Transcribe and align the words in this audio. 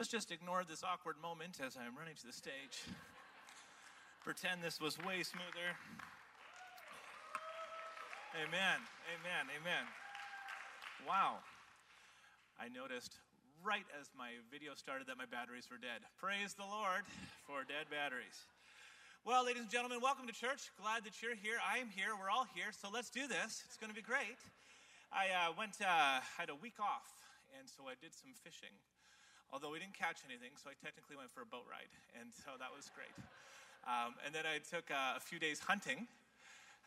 Let's 0.00 0.08
just 0.08 0.32
ignore 0.32 0.64
this 0.64 0.80
awkward 0.80 1.20
moment 1.20 1.60
as 1.60 1.76
I'm 1.76 1.92
running 1.92 2.16
to 2.24 2.24
the 2.24 2.32
stage. 2.32 2.88
Pretend 4.24 4.64
this 4.64 4.80
was 4.80 4.96
way 5.04 5.20
smoother. 5.20 5.76
Amen, 8.32 8.80
amen, 9.12 9.44
amen. 9.60 9.84
Wow. 11.04 11.44
I 12.56 12.72
noticed 12.72 13.20
right 13.60 13.84
as 14.00 14.08
my 14.16 14.40
video 14.48 14.72
started 14.72 15.04
that 15.12 15.20
my 15.20 15.28
batteries 15.28 15.68
were 15.68 15.76
dead. 15.76 16.00
Praise 16.16 16.56
the 16.56 16.64
Lord 16.64 17.04
for 17.44 17.68
dead 17.68 17.92
batteries. 17.92 18.48
Well, 19.28 19.44
ladies 19.44 19.68
and 19.68 19.70
gentlemen, 19.70 20.00
welcome 20.00 20.24
to 20.24 20.32
church. 20.32 20.72
Glad 20.80 21.04
that 21.04 21.20
you're 21.20 21.36
here. 21.36 21.60
I 21.60 21.76
am 21.76 21.92
here. 21.92 22.16
We're 22.16 22.32
all 22.32 22.48
here. 22.56 22.72
So 22.72 22.88
let's 22.88 23.12
do 23.12 23.28
this. 23.28 23.68
It's 23.68 23.76
going 23.76 23.92
to 23.92 23.98
be 24.00 24.00
great. 24.00 24.40
I 25.12 25.28
uh, 25.28 25.52
went, 25.60 25.76
uh, 25.84 26.24
had 26.40 26.48
a 26.48 26.56
week 26.56 26.80
off, 26.80 27.04
and 27.52 27.68
so 27.68 27.84
I 27.84 28.00
did 28.00 28.16
some 28.16 28.32
fishing 28.40 28.72
although 29.52 29.70
we 29.70 29.78
didn't 29.78 29.94
catch 29.94 30.18
anything, 30.28 30.50
so 30.62 30.70
I 30.70 30.74
technically 30.84 31.16
went 31.16 31.30
for 31.30 31.42
a 31.42 31.46
boat 31.46 31.66
ride, 31.70 31.90
and 32.20 32.30
so 32.44 32.52
that 32.58 32.70
was 32.74 32.90
great. 32.94 33.12
Um, 33.86 34.14
and 34.24 34.34
then 34.34 34.44
I 34.46 34.58
took 34.58 34.90
uh, 34.90 35.16
a 35.16 35.20
few 35.20 35.38
days 35.38 35.58
hunting, 35.60 36.06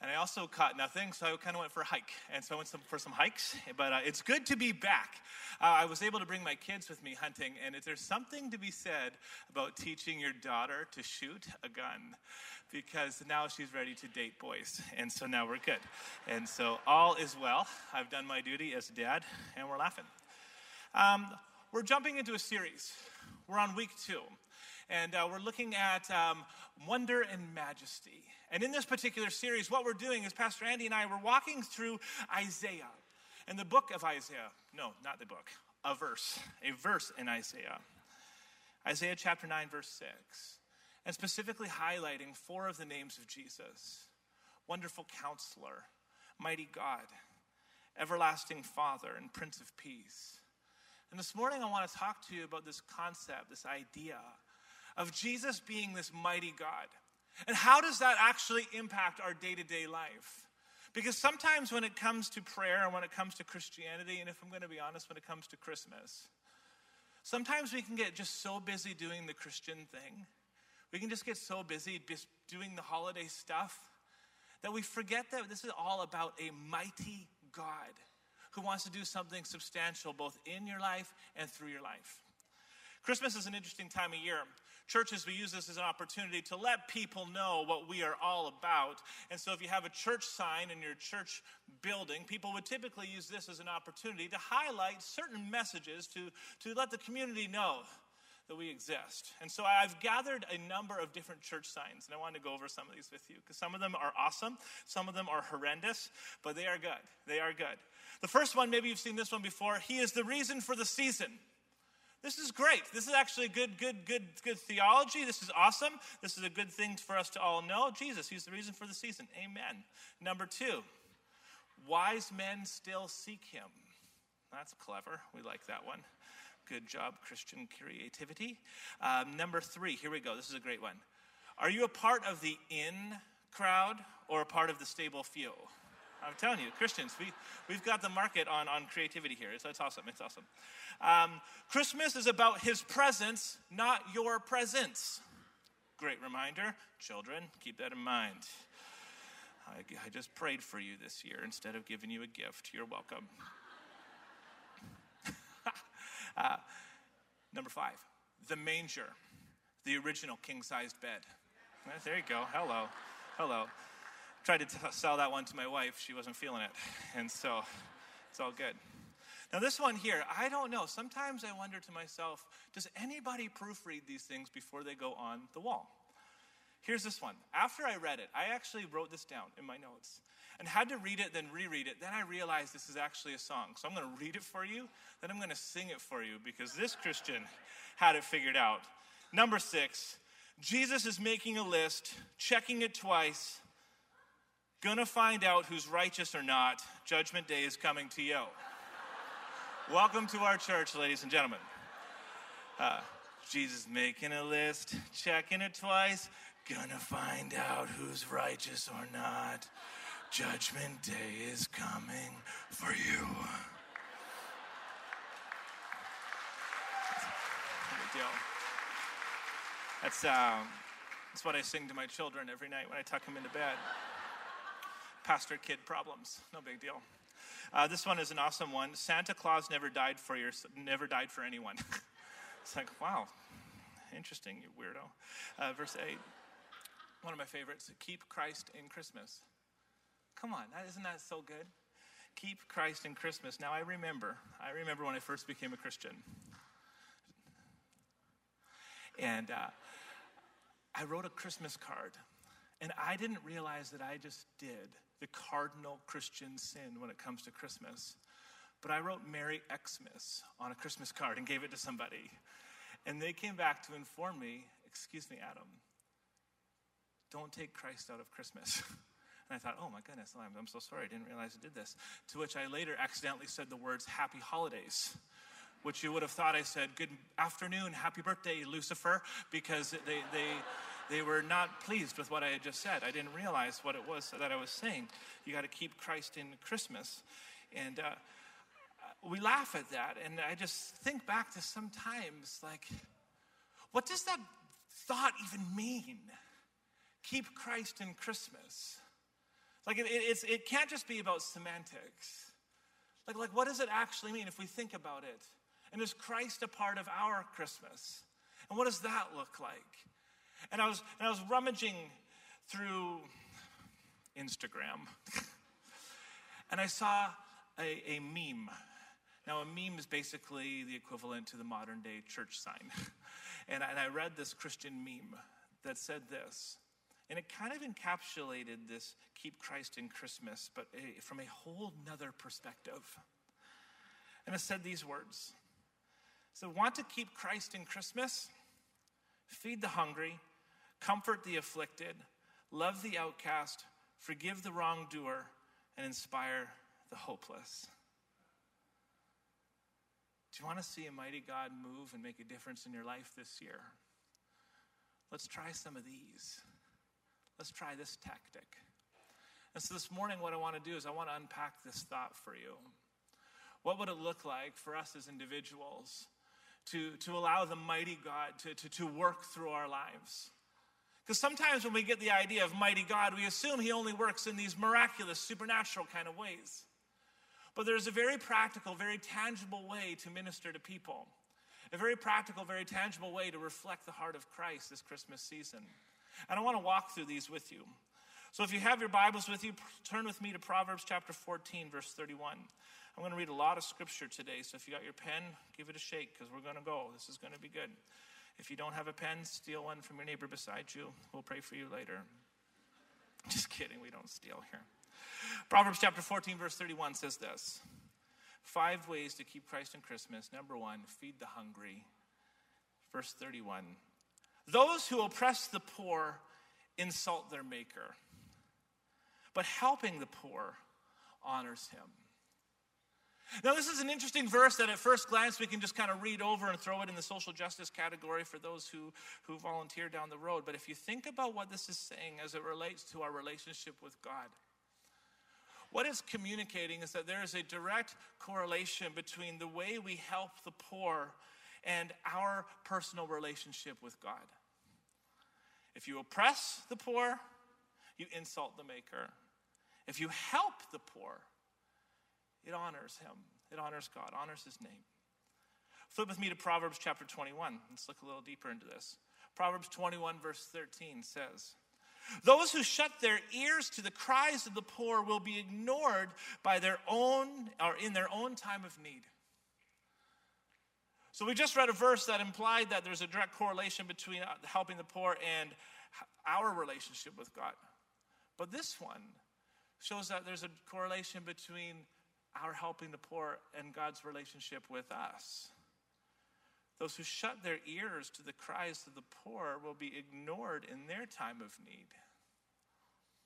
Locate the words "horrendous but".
105.41-106.55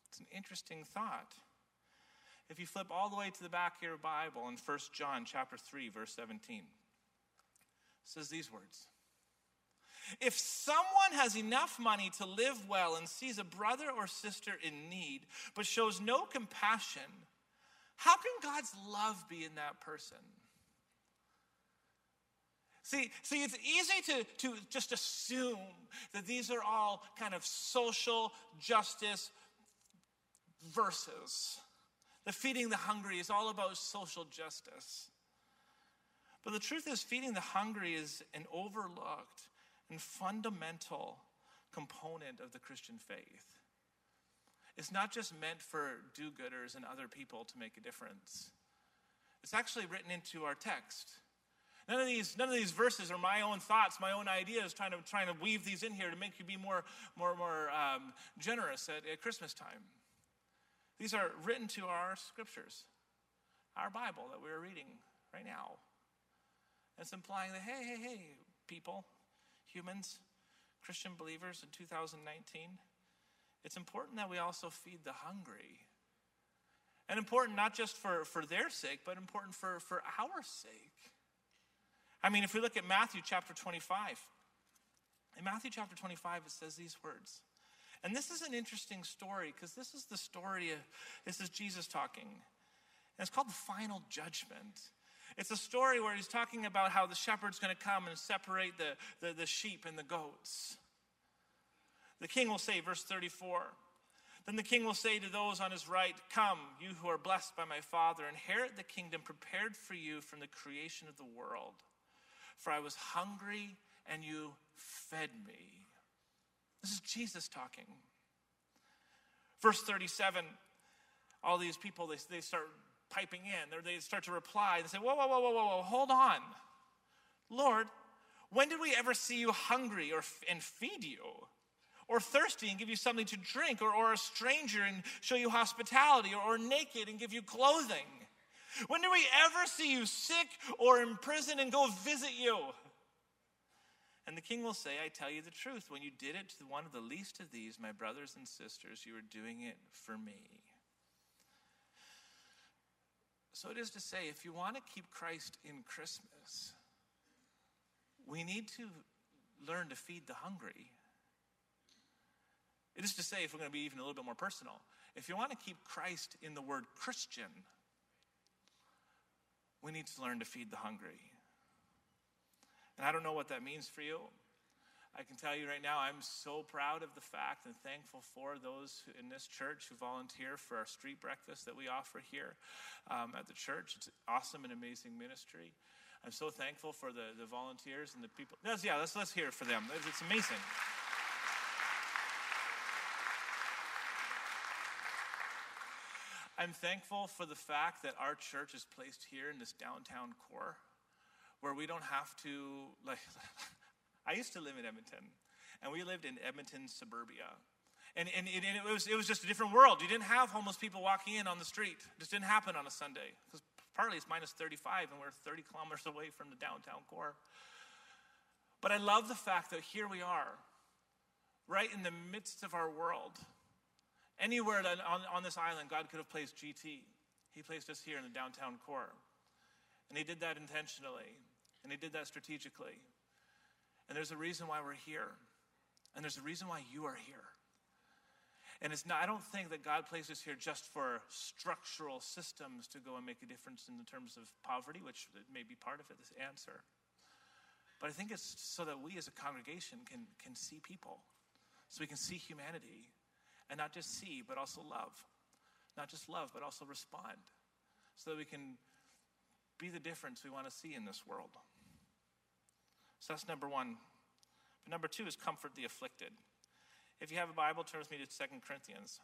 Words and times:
It's 0.09 0.19
an 0.19 0.27
interesting 0.35 0.83
thought. 0.93 1.33
If 2.49 2.59
you 2.59 2.65
flip 2.65 2.87
all 2.91 3.09
the 3.09 3.15
way 3.15 3.29
to 3.29 3.43
the 3.43 3.49
back 3.49 3.77
of 3.77 3.83
your 3.83 3.97
Bible 3.97 4.47
in 4.47 4.57
1 4.63 4.77
John 4.93 5.25
chapter 5.25 5.57
3 5.57 5.89
verse 5.89 6.13
17 6.15 6.61
says 8.05 8.29
these 8.29 8.51
words 8.51 8.87
If 10.21 10.37
someone 10.37 11.13
has 11.13 11.35
enough 11.35 11.77
money 11.79 12.09
to 12.17 12.25
live 12.25 12.57
well 12.69 12.95
and 12.95 13.07
sees 13.07 13.37
a 13.37 13.43
brother 13.43 13.87
or 13.95 14.07
sister 14.07 14.51
in 14.63 14.89
need, 14.89 15.21
but 15.55 15.65
shows 15.65 15.99
no 15.99 16.21
compassion, 16.21 17.01
how 17.97 18.15
can 18.15 18.31
God's 18.41 18.73
love 18.89 19.23
be 19.29 19.43
in 19.43 19.55
that 19.55 19.81
person? 19.81 20.17
See, 22.83 23.11
see, 23.21 23.43
it's 23.43 23.57
easy 23.57 24.01
to, 24.13 24.23
to 24.37 24.55
just 24.69 24.93
assume 24.93 25.57
that 26.13 26.25
these 26.25 26.49
are 26.49 26.63
all 26.63 27.03
kind 27.19 27.33
of 27.33 27.45
social 27.45 28.31
justice 28.61 29.29
verses. 30.73 31.57
The 32.25 32.31
feeding 32.31 32.69
the 32.69 32.77
hungry 32.77 33.19
is 33.19 33.29
all 33.29 33.49
about 33.49 33.75
social 33.75 34.23
justice. 34.25 35.09
But 36.45 36.53
the 36.53 36.59
truth 36.59 36.87
is, 36.87 37.01
feeding 37.01 37.33
the 37.33 37.41
hungry 37.41 37.93
is 37.93 38.23
an 38.33 38.45
overlooked 38.53 39.49
and 39.89 40.01
fundamental 40.01 41.17
component 41.73 42.39
of 42.39 42.53
the 42.53 42.59
Christian 42.59 42.95
faith. 42.97 43.56
It's 44.77 44.91
not 44.91 45.11
just 45.11 45.33
meant 45.39 45.61
for 45.61 46.01
do 46.13 46.29
gooders 46.29 46.75
and 46.75 46.85
other 46.85 47.07
people 47.07 47.45
to 47.45 47.57
make 47.57 47.77
a 47.77 47.81
difference, 47.81 48.51
it's 49.43 49.53
actually 49.53 49.85
written 49.85 50.11
into 50.11 50.43
our 50.43 50.55
text. 50.55 51.09
None 51.87 52.01
of 52.01 52.07
these, 52.07 52.37
none 52.37 52.49
of 52.49 52.53
these 52.53 52.71
verses 52.71 53.11
are 53.11 53.17
my 53.17 53.41
own 53.41 53.61
thoughts, 53.61 53.97
my 54.01 54.11
own 54.11 54.27
ideas, 54.27 54.73
trying 54.73 54.91
to, 54.91 54.97
trying 55.09 55.27
to 55.27 55.35
weave 55.41 55.63
these 55.63 55.83
in 55.83 55.93
here 55.93 56.11
to 56.11 56.17
make 56.17 56.37
you 56.37 56.43
be 56.43 56.57
more, 56.57 56.83
more, 57.17 57.33
more 57.37 57.69
um, 57.71 58.11
generous 58.37 58.89
at, 58.89 59.09
at 59.09 59.21
Christmas 59.21 59.53
time. 59.53 59.87
These 60.99 61.13
are 61.13 61.31
written 61.45 61.67
to 61.69 61.85
our 61.85 62.15
scriptures, 62.17 62.83
our 63.77 63.89
Bible 63.89 64.23
that 64.31 64.41
we're 64.41 64.59
reading 64.59 64.99
right 65.33 65.45
now. 65.45 65.79
It's 66.99 67.13
implying 67.13 67.53
that, 67.53 67.61
hey, 67.61 67.85
hey, 67.85 68.01
hey, 68.01 68.21
people, 68.67 69.05
humans, 69.65 70.19
Christian 70.83 71.11
believers 71.17 71.63
in 71.63 71.69
2019, 71.71 72.79
it's 73.63 73.77
important 73.77 74.17
that 74.17 74.29
we 74.29 74.37
also 74.37 74.69
feed 74.69 74.99
the 75.03 75.13
hungry. 75.13 75.85
And 77.09 77.17
important 77.17 77.55
not 77.55 77.73
just 77.73 77.95
for, 77.95 78.25
for 78.25 78.45
their 78.45 78.69
sake, 78.69 78.99
but 79.05 79.17
important 79.17 79.55
for, 79.55 79.79
for 79.79 80.01
our 80.19 80.43
sake. 80.43 81.11
I 82.23 82.29
mean, 82.29 82.43
if 82.43 82.53
we 82.53 82.59
look 82.59 82.75
at 82.75 82.87
Matthew 82.87 83.21
chapter 83.23 83.53
25, 83.53 84.17
in 85.37 85.43
Matthew 85.43 85.69
chapter 85.71 85.95
25, 85.95 86.41
it 86.45 86.51
says 86.51 86.75
these 86.75 86.97
words. 87.03 87.41
And 88.03 88.15
this 88.15 88.31
is 88.31 88.41
an 88.41 88.53
interesting 88.53 89.03
story 89.03 89.53
because 89.55 89.73
this 89.73 89.93
is 89.93 90.05
the 90.05 90.17
story 90.17 90.71
of, 90.71 90.79
this 91.25 91.39
is 91.39 91.49
Jesus 91.49 91.87
talking. 91.87 92.27
And 92.27 93.25
it's 93.25 93.29
called 93.29 93.49
the 93.49 93.53
final 93.53 94.01
judgment. 94.09 94.79
It's 95.37 95.51
a 95.51 95.57
story 95.57 95.99
where 95.99 96.15
he's 96.15 96.27
talking 96.27 96.65
about 96.65 96.91
how 96.91 97.05
the 97.05 97.15
shepherd's 97.15 97.59
going 97.59 97.75
to 97.75 97.81
come 97.81 98.07
and 98.07 98.17
separate 98.17 98.73
the, 98.77 99.27
the, 99.27 99.33
the 99.33 99.45
sheep 99.45 99.85
and 99.87 99.97
the 99.97 100.03
goats. 100.03 100.77
The 102.21 102.27
king 102.27 102.49
will 102.49 102.57
say, 102.57 102.79
verse 102.79 103.03
34, 103.03 103.61
then 104.45 104.55
the 104.55 104.63
king 104.63 104.85
will 104.85 104.93
say 104.93 105.19
to 105.19 105.31
those 105.31 105.59
on 105.59 105.71
his 105.71 105.89
right, 105.89 106.15
Come, 106.33 106.59
you 106.79 106.89
who 107.01 107.09
are 107.09 107.17
blessed 107.17 107.55
by 107.55 107.65
my 107.65 107.81
Father, 107.81 108.23
inherit 108.27 108.77
the 108.77 108.83
kingdom 108.83 109.21
prepared 109.21 109.75
for 109.75 109.93
you 109.93 110.21
from 110.21 110.39
the 110.39 110.47
creation 110.47 111.07
of 111.07 111.17
the 111.17 111.25
world. 111.37 111.73
For 112.57 112.71
I 112.71 112.79
was 112.79 112.95
hungry, 112.95 113.75
and 114.11 114.23
you 114.23 114.53
fed 114.75 115.29
me. 115.45 115.85
This 116.81 116.93
is 116.93 116.99
Jesus 117.01 117.47
talking. 117.47 117.85
Verse 119.61 119.81
37 119.81 120.45
all 121.43 121.57
these 121.57 121.77
people, 121.77 122.07
they, 122.07 122.17
they 122.29 122.41
start 122.41 122.67
piping 123.09 123.41
in. 123.45 123.83
They 123.83 123.99
start 123.99 124.23
to 124.25 124.31
reply. 124.31 124.79
They 124.81 124.87
say, 124.87 124.97
Whoa, 124.97 125.15
whoa, 125.15 125.27
whoa, 125.27 125.39
whoa, 125.39 125.51
whoa, 125.51 125.65
whoa, 125.65 125.81
hold 125.83 126.11
on. 126.11 126.39
Lord, 127.49 127.87
when 128.51 128.69
did 128.69 128.81
we 128.81 128.93
ever 128.97 129.13
see 129.13 129.39
you 129.39 129.51
hungry 129.51 130.11
or, 130.11 130.21
and 130.49 130.61
feed 130.61 131.03
you? 131.03 131.23
Or 132.07 132.19
thirsty 132.19 132.69
and 132.69 132.79
give 132.79 132.89
you 132.89 132.95
something 132.95 133.25
to 133.25 133.37
drink? 133.37 133.81
Or, 133.81 133.93
or 133.93 134.13
a 134.13 134.17
stranger 134.17 134.81
and 134.81 135.03
show 135.21 135.35
you 135.35 135.49
hospitality? 135.49 136.29
Or, 136.33 136.55
or 136.55 136.57
naked 136.57 137.09
and 137.09 137.19
give 137.19 137.33
you 137.33 137.41
clothing? 137.41 138.07
When 138.87 139.01
do 139.01 139.11
we 139.11 139.25
ever 139.45 139.65
see 139.65 139.91
you 139.91 140.05
sick 140.05 140.47
or 140.77 141.01
in 141.01 141.15
prison 141.17 141.59
and 141.59 141.71
go 141.71 141.87
visit 142.03 142.31
you? 142.39 142.57
And 144.27 144.35
the 144.35 144.41
king 144.41 144.61
will 144.61 144.73
say, 144.73 144.91
I 145.03 145.07
tell 145.07 145.31
you 145.31 145.41
the 145.41 145.51
truth. 145.51 145.85
When 145.89 146.01
you 146.01 146.11
did 146.11 146.35
it 146.35 146.49
to 146.59 146.65
one 146.67 146.85
of 146.85 146.91
the 146.91 146.99
least 146.99 147.39
of 147.39 147.51
these, 147.51 147.79
my 147.79 147.93
brothers 147.93 148.35
and 148.37 148.45
sisters, 148.45 149.03
you 149.05 149.13
were 149.13 149.21
doing 149.31 149.61
it 149.63 149.77
for 149.89 150.17
me. 150.17 150.61
So 153.53 153.71
it 153.71 153.77
is 153.77 153.89
to 153.91 153.99
say, 153.99 154.27
if 154.29 154.45
you 154.45 154.53
want 154.53 154.75
to 154.75 154.81
keep 154.93 155.09
Christ 155.09 155.57
in 155.63 155.81
Christmas, 155.83 156.73
we 158.27 158.43
need 158.43 158.67
to 158.77 158.83
learn 159.65 159.89
to 159.89 159.95
feed 159.95 160.27
the 160.27 160.33
hungry. 160.33 160.91
It 162.97 163.05
is 163.05 163.13
to 163.15 163.23
say, 163.23 163.43
if 163.43 163.53
we're 163.53 163.59
going 163.59 163.69
to 163.69 163.77
be 163.77 163.85
even 163.85 163.99
a 163.99 164.01
little 164.01 164.15
bit 164.15 164.25
more 164.25 164.35
personal, 164.35 164.81
if 165.15 165.29
you 165.29 165.37
want 165.37 165.51
to 165.51 165.57
keep 165.57 165.77
Christ 165.83 166.35
in 166.41 166.55
the 166.55 166.61
word 166.61 166.83
Christian, 166.95 167.63
we 169.83 169.91
need 169.91 170.07
to 170.07 170.21
learn 170.21 170.39
to 170.39 170.45
feed 170.45 170.71
the 170.71 170.77
hungry. 170.77 171.21
And 172.97 173.05
I 173.05 173.11
don't 173.11 173.21
know 173.21 173.33
what 173.33 173.49
that 173.49 173.61
means 173.61 173.87
for 173.87 174.01
you. 174.01 174.17
I 175.15 175.21
can 175.23 175.35
tell 175.35 175.55
you 175.55 175.67
right 175.67 175.81
now, 175.81 175.97
I'm 175.97 176.21
so 176.21 176.65
proud 176.65 177.01
of 177.01 177.09
the 177.13 177.21
fact 177.21 177.65
and 177.65 177.73
thankful 177.81 178.21
for 178.33 178.57
those 178.61 179.01
in 179.21 179.29
this 179.29 179.45
church 179.45 179.85
who 179.89 179.95
volunteer 179.95 180.57
for 180.57 180.77
our 180.77 180.85
street 180.85 181.21
breakfast 181.21 181.65
that 181.65 181.77
we 181.77 181.87
offer 181.87 182.21
here 182.29 182.53
um, 183.09 183.33
at 183.37 183.47
the 183.47 183.53
church. 183.53 183.93
It's 183.97 184.09
awesome 184.27 184.63
and 184.63 184.73
amazing 184.73 185.17
ministry. 185.17 185.73
I'm 186.25 186.31
so 186.31 186.49
thankful 186.49 186.93
for 186.93 187.11
the, 187.11 187.33
the 187.39 187.45
volunteers 187.45 188.13
and 188.13 188.23
the 188.23 188.29
people. 188.29 188.57
Yes, 188.65 188.83
yeah, 188.83 188.97
let's, 188.97 189.15
let's 189.15 189.33
hear 189.33 189.47
it 189.47 189.53
for 189.53 189.65
them. 189.65 189.85
It's 190.07 190.21
amazing. 190.21 190.61
I'm 196.57 196.73
thankful 196.73 197.27
for 197.27 197.45
the 197.45 197.55
fact 197.55 198.01
that 198.01 198.15
our 198.19 198.33
church 198.33 198.73
is 198.73 198.83
placed 198.83 199.27
here 199.29 199.49
in 199.53 199.59
this 199.59 199.73
downtown 199.73 200.33
core 200.49 200.77
where 201.61 201.73
we 201.73 201.85
don't 201.85 202.03
have 202.03 202.35
to, 202.43 202.89
like, 203.05 203.21
I 204.27 204.33
used 204.33 204.53
to 204.53 204.61
live 204.61 204.73
in 204.79 204.85
Edmonton, 204.85 205.29
and 205.81 205.91
we 205.91 206.03
lived 206.03 206.25
in 206.25 206.37
Edmonton 206.45 206.87
suburbia. 206.87 207.53
And, 208.15 208.29
and, 208.35 208.47
and, 208.49 208.65
it, 208.65 208.91
was, 208.91 209.05
it 209.05 209.15
was 209.15 209.27
just 209.27 209.43
a 209.43 209.47
different 209.47 209.73
world. 209.73 210.01
You 210.01 210.07
didn't 210.07 210.25
have 210.25 210.49
homeless 210.49 210.77
people 210.77 211.03
walking 211.03 211.35
in 211.35 211.45
on 211.45 211.59
the 211.59 211.65
street. 211.65 211.97
It 212.01 212.19
just 212.19 212.31
didn't 212.31 212.45
happen 212.45 212.75
on 212.75 212.87
a 212.87 212.91
Sunday. 212.91 213.37
Because 213.45 213.61
partly 213.95 214.17
it's 214.17 214.25
minus 214.27 214.51
35, 214.51 215.09
and 215.11 215.19
we're 215.21 215.29
30 215.45 215.63
kilometers 215.69 216.01
away 216.07 216.33
from 216.35 216.49
the 216.49 216.55
downtown 216.55 217.05
core. 217.07 217.35
But 218.81 218.91
I 218.91 218.97
love 218.97 219.27
the 219.27 219.35
fact 219.35 219.69
that 219.71 219.81
here 219.81 220.07
we 220.07 220.21
are, 220.23 220.57
right 221.67 221.89
in 221.93 222.01
the 222.01 222.13
midst 222.31 222.63
of 222.63 222.73
our 222.73 222.89
world. 222.89 223.33
Anywhere 224.39 224.79
on, 224.79 225.21
on 225.33 225.43
this 225.43 225.57
island, 225.57 225.89
God 225.89 226.09
could 226.09 226.17
have 226.17 226.29
placed 226.29 226.55
GT. 226.57 227.01
He 227.53 227.61
placed 227.63 227.89
us 227.89 228.01
here 228.05 228.17
in 228.17 228.23
the 228.23 228.29
downtown 228.29 228.75
core. 228.85 229.13
And 230.09 230.17
He 230.17 230.23
did 230.23 230.41
that 230.41 230.57
intentionally, 230.57 231.35
and 231.83 231.91
He 231.91 231.97
did 231.97 232.13
that 232.13 232.27
strategically. 232.27 233.01
And 234.07 234.15
there's 234.15 234.31
a 234.31 234.37
reason 234.37 234.67
why 234.67 234.79
we're 234.83 234.93
here. 234.93 235.35
And 236.15 236.23
there's 236.23 236.37
a 236.37 236.41
reason 236.41 236.67
why 236.67 236.81
you 236.91 237.05
are 237.05 237.17
here. 237.27 237.45
And 238.81 238.93
it's 238.93 239.05
not, 239.05 239.21
I 239.21 239.25
don't 239.25 239.43
think 239.43 239.69
that 239.69 239.83
God 239.83 240.05
places 240.05 240.41
here 240.41 240.55
just 240.57 240.85
for 240.93 241.21
structural 241.29 242.21
systems 242.21 242.87
to 242.89 242.99
go 242.99 243.17
and 243.17 243.25
make 243.25 243.41
a 243.41 243.45
difference 243.45 243.85
in 243.89 243.97
the 243.97 244.05
terms 244.05 244.37
of 244.37 244.45
poverty, 244.61 245.01
which 245.03 245.27
may 245.51 245.61
be 245.61 245.73
part 245.73 245.99
of 245.99 246.05
it, 246.09 246.17
this 246.17 246.33
answer. 246.37 246.85
But 247.99 248.09
I 248.09 248.13
think 248.13 248.31
it's 248.31 248.55
so 248.57 248.85
that 248.85 249.01
we 249.01 249.17
as 249.17 249.27
a 249.27 249.31
congregation 249.31 249.99
can, 250.05 250.29
can 250.41 250.55
see 250.55 250.79
people, 250.81 251.17
so 251.89 252.01
we 252.01 252.07
can 252.07 252.17
see 252.17 252.37
humanity, 252.37 253.09
and 253.69 253.77
not 253.77 253.93
just 253.93 254.19
see, 254.19 254.43
but 254.47 254.57
also 254.57 254.81
love. 254.81 255.13
Not 255.97 256.09
just 256.09 256.29
love, 256.29 256.51
but 256.53 256.63
also 256.63 256.85
respond, 256.85 257.37
so 258.15 258.31
that 258.31 258.37
we 258.37 258.45
can 258.45 258.77
be 259.79 259.89
the 259.89 259.99
difference 259.99 260.43
we 260.43 260.49
want 260.49 260.69
to 260.69 260.75
see 260.75 260.95
in 260.95 261.05
this 261.05 261.23
world. 261.27 261.49
So 263.19 263.33
that's 263.33 263.47
number 263.47 263.67
one. 263.67 263.97
But 264.83 264.91
number 264.91 265.07
two 265.07 265.25
is 265.25 265.35
comfort 265.35 265.75
the 265.75 265.85
afflicted. 265.85 266.31
If 267.19 267.31
you 267.31 267.37
have 267.37 267.49
a 267.49 267.53
Bible, 267.53 267.83
turn 267.83 267.99
with 267.99 268.11
me 268.11 268.17
to 268.17 268.31
Second 268.31 268.61
Corinthians. 268.61 269.19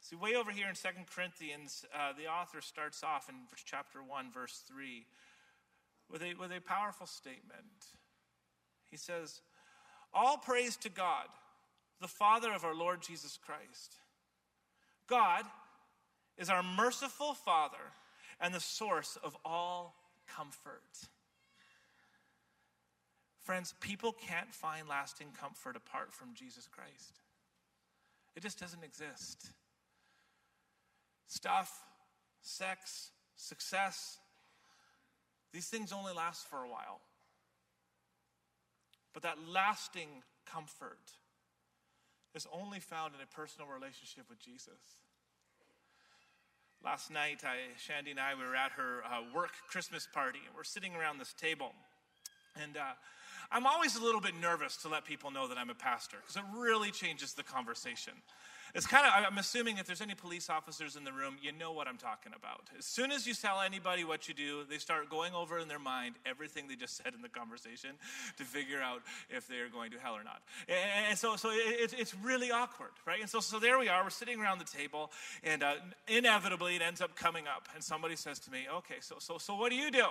See, 0.00 0.14
way 0.14 0.36
over 0.36 0.52
here 0.52 0.68
in 0.68 0.76
Second 0.76 1.06
Corinthians, 1.12 1.84
uh, 1.92 2.12
the 2.16 2.28
author 2.28 2.60
starts 2.60 3.02
off 3.02 3.28
in 3.28 3.34
chapter 3.64 3.98
1, 4.02 4.30
verse 4.30 4.62
3, 4.68 5.04
with 6.10 6.22
a, 6.22 6.34
with 6.34 6.52
a 6.52 6.60
powerful 6.60 7.06
statement. 7.06 7.90
He 8.88 8.96
says, 8.96 9.40
All 10.14 10.38
praise 10.38 10.76
to 10.78 10.88
God, 10.88 11.26
the 12.00 12.08
Father 12.08 12.52
of 12.52 12.64
our 12.64 12.74
Lord 12.74 13.00
Jesus 13.02 13.38
Christ. 13.44 13.94
God 15.06 15.44
is 16.36 16.50
our 16.50 16.62
merciful 16.62 17.34
Father 17.34 17.92
and 18.40 18.52
the 18.52 18.60
source 18.60 19.16
of 19.22 19.36
all 19.44 19.94
comfort. 20.26 20.82
Friends, 23.42 23.74
people 23.80 24.12
can't 24.12 24.52
find 24.52 24.88
lasting 24.88 25.28
comfort 25.40 25.76
apart 25.76 26.12
from 26.12 26.34
Jesus 26.34 26.66
Christ. 26.66 27.20
It 28.34 28.42
just 28.42 28.58
doesn't 28.58 28.84
exist. 28.84 29.50
Stuff, 31.28 31.72
sex, 32.42 33.10
success, 33.36 34.18
these 35.52 35.68
things 35.68 35.92
only 35.92 36.12
last 36.12 36.46
for 36.48 36.58
a 36.58 36.68
while. 36.68 37.00
But 39.14 39.22
that 39.22 39.38
lasting 39.48 40.08
comfort 40.44 40.98
is 42.36 42.46
only 42.52 42.78
found 42.78 43.14
in 43.14 43.20
a 43.20 43.26
personal 43.34 43.66
relationship 43.66 44.28
with 44.28 44.38
Jesus. 44.38 45.00
Last 46.84 47.10
night, 47.10 47.40
I, 47.42 47.72
Shandy 47.78 48.10
and 48.10 48.20
I 48.20 48.34
we 48.34 48.44
were 48.44 48.54
at 48.54 48.72
her 48.72 49.00
uh, 49.04 49.22
work 49.34 49.52
Christmas 49.68 50.06
party, 50.12 50.40
and 50.46 50.54
we're 50.54 50.62
sitting 50.62 50.94
around 50.94 51.18
this 51.18 51.32
table. 51.32 51.72
And 52.62 52.76
uh, 52.76 52.92
I'm 53.50 53.66
always 53.66 53.96
a 53.96 54.04
little 54.04 54.20
bit 54.20 54.34
nervous 54.40 54.76
to 54.78 54.88
let 54.88 55.04
people 55.04 55.30
know 55.30 55.48
that 55.48 55.56
I'm 55.56 55.70
a 55.70 55.74
pastor 55.74 56.18
because 56.20 56.36
it 56.36 56.44
really 56.54 56.90
changes 56.90 57.32
the 57.32 57.42
conversation. 57.42 58.12
It's 58.74 58.86
kind 58.86 59.06
of, 59.06 59.12
I'm 59.30 59.38
assuming 59.38 59.78
if 59.78 59.86
there's 59.86 60.00
any 60.00 60.14
police 60.14 60.50
officers 60.50 60.96
in 60.96 61.04
the 61.04 61.12
room, 61.12 61.36
you 61.40 61.52
know 61.52 61.72
what 61.72 61.88
I'm 61.88 61.96
talking 61.96 62.32
about. 62.36 62.68
As 62.78 62.84
soon 62.84 63.12
as 63.12 63.26
you 63.26 63.34
tell 63.34 63.60
anybody 63.60 64.04
what 64.04 64.28
you 64.28 64.34
do, 64.34 64.64
they 64.68 64.78
start 64.78 65.08
going 65.08 65.34
over 65.34 65.58
in 65.58 65.68
their 65.68 65.78
mind 65.78 66.16
everything 66.26 66.68
they 66.68 66.76
just 66.76 66.96
said 66.96 67.14
in 67.14 67.22
the 67.22 67.28
conversation 67.28 67.90
to 68.36 68.44
figure 68.44 68.82
out 68.82 69.02
if 69.30 69.46
they're 69.48 69.68
going 69.68 69.92
to 69.92 69.98
hell 69.98 70.14
or 70.14 70.24
not. 70.24 70.42
And 71.08 71.16
so, 71.16 71.36
so 71.36 71.50
it, 71.52 71.94
it's 71.96 72.14
really 72.14 72.50
awkward, 72.50 72.90
right? 73.06 73.20
And 73.20 73.30
so, 73.30 73.40
so 73.40 73.58
there 73.58 73.78
we 73.78 73.88
are, 73.88 74.02
we're 74.04 74.10
sitting 74.10 74.40
around 74.40 74.58
the 74.58 74.64
table, 74.64 75.10
and 75.42 75.62
uh, 75.62 75.74
inevitably 76.08 76.76
it 76.76 76.82
ends 76.82 77.00
up 77.00 77.16
coming 77.16 77.46
up, 77.46 77.68
and 77.74 77.82
somebody 77.82 78.16
says 78.16 78.38
to 78.40 78.50
me, 78.50 78.66
okay, 78.78 78.96
so, 79.00 79.16
so, 79.18 79.38
so 79.38 79.54
what 79.56 79.70
do 79.70 79.76
you 79.76 79.90
do? 79.90 80.04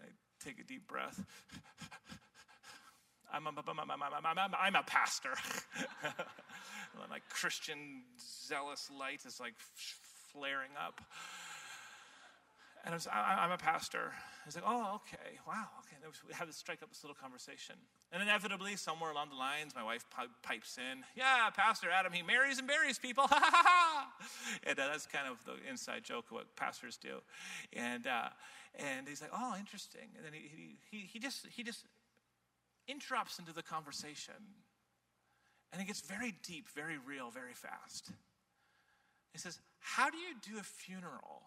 I 0.00 0.06
take 0.44 0.58
a 0.58 0.64
deep 0.64 0.88
breath. 0.88 1.24
I'm 3.32 3.46
a, 3.46 3.50
I'm 3.50 4.38
a, 4.38 4.56
I'm 4.58 4.74
a 4.76 4.82
pastor. 4.82 5.30
My 7.10 7.18
Christian 7.30 8.02
zealous 8.46 8.90
light 8.98 9.20
is 9.26 9.40
like 9.40 9.54
flaring 10.32 10.70
up. 10.78 11.00
And 12.84 12.92
I 12.92 12.96
was, 12.96 13.06
I, 13.06 13.44
am 13.44 13.52
a 13.52 13.58
pastor. 13.58 14.12
I 14.12 14.46
was 14.46 14.56
like, 14.56 14.64
oh, 14.66 15.00
okay, 15.06 15.38
wow, 15.46 15.66
okay. 15.80 15.96
And 16.02 16.12
we 16.26 16.34
have 16.34 16.48
to 16.48 16.52
strike 16.52 16.82
up 16.82 16.88
this 16.88 17.04
little 17.04 17.14
conversation. 17.14 17.76
And 18.10 18.20
inevitably, 18.20 18.74
somewhere 18.74 19.12
along 19.12 19.28
the 19.30 19.36
lines, 19.36 19.72
my 19.74 19.84
wife 19.84 20.04
pipes 20.42 20.78
in, 20.78 21.04
yeah, 21.16 21.48
Pastor 21.54 21.90
Adam, 21.90 22.12
he 22.12 22.22
marries 22.22 22.58
and 22.58 22.66
buries 22.66 22.98
people. 22.98 23.24
and 24.66 24.78
uh, 24.78 24.88
that's 24.90 25.06
kind 25.06 25.28
of 25.30 25.38
the 25.44 25.70
inside 25.70 26.02
joke 26.02 26.26
of 26.26 26.32
what 26.32 26.56
pastors 26.56 26.96
do. 26.96 27.20
And, 27.72 28.06
uh, 28.08 28.30
and 28.74 29.06
he's 29.06 29.20
like, 29.20 29.30
oh, 29.32 29.54
interesting. 29.56 30.08
And 30.16 30.26
then 30.26 30.32
he, 30.32 30.76
he, 30.90 31.06
he, 31.06 31.18
just, 31.20 31.46
he 31.54 31.62
just 31.62 31.84
interrupts 32.88 33.38
into 33.38 33.52
the 33.52 33.62
conversation. 33.62 34.34
And 35.72 35.80
it 35.80 35.86
gets 35.86 36.00
very 36.00 36.34
deep, 36.42 36.68
very 36.74 36.98
real, 36.98 37.30
very 37.30 37.54
fast. 37.54 38.10
He 39.32 39.38
says, 39.38 39.58
how 39.80 40.10
do 40.10 40.18
you 40.18 40.34
do 40.42 40.58
a 40.58 40.62
funeral? 40.62 41.42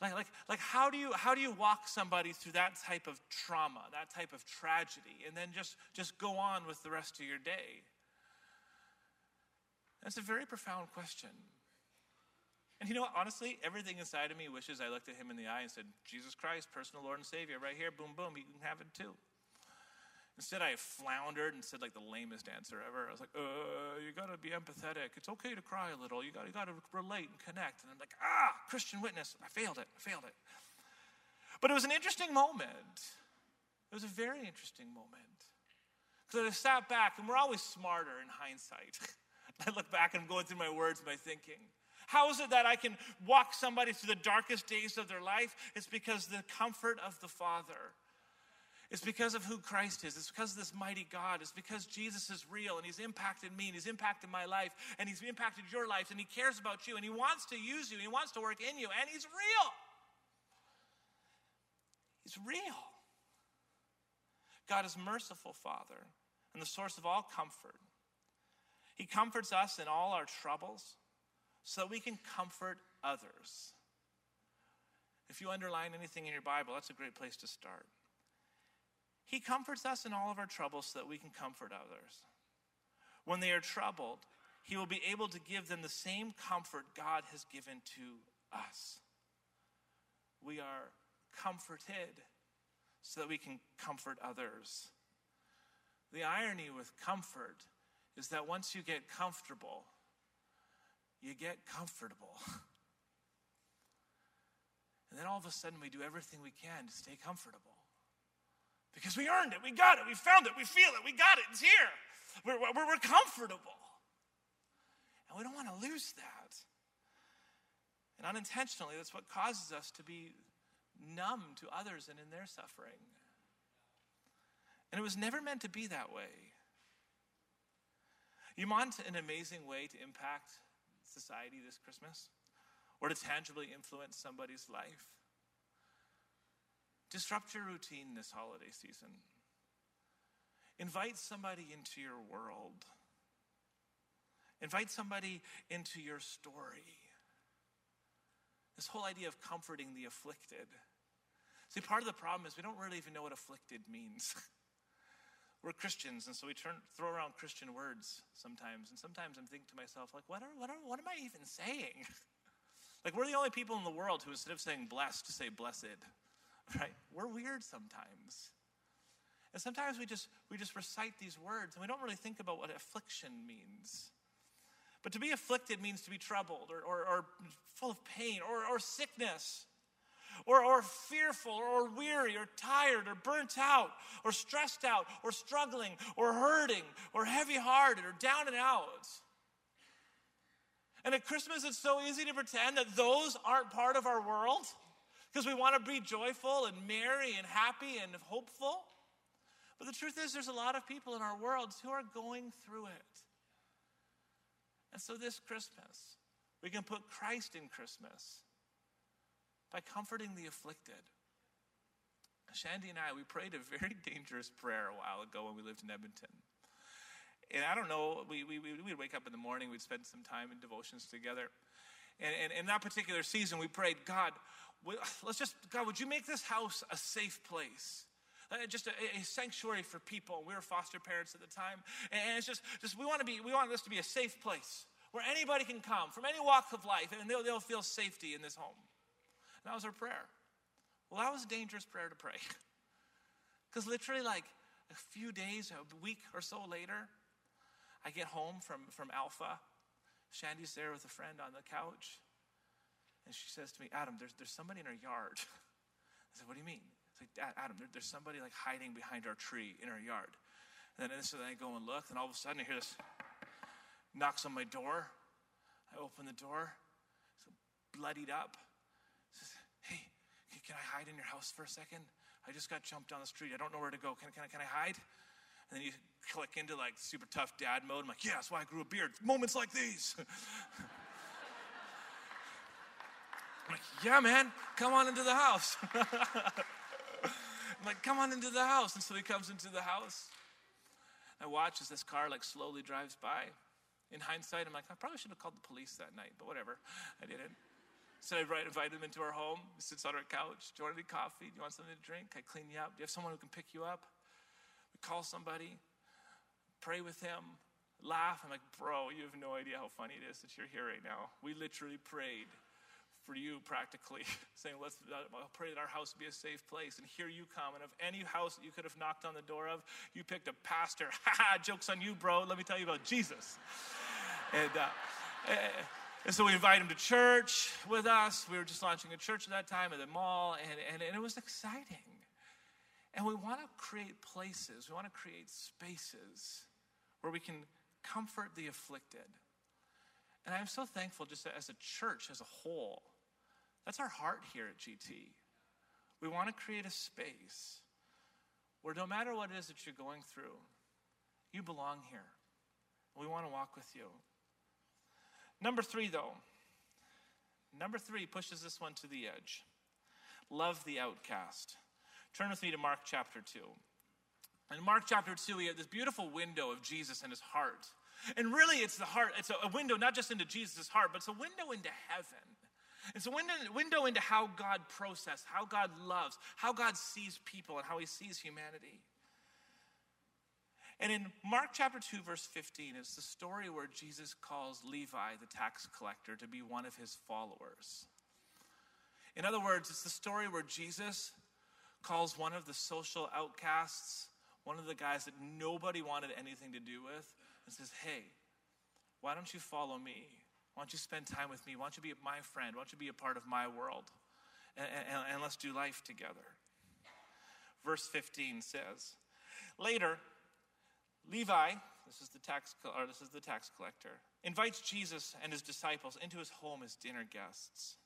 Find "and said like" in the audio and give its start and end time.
21.54-21.94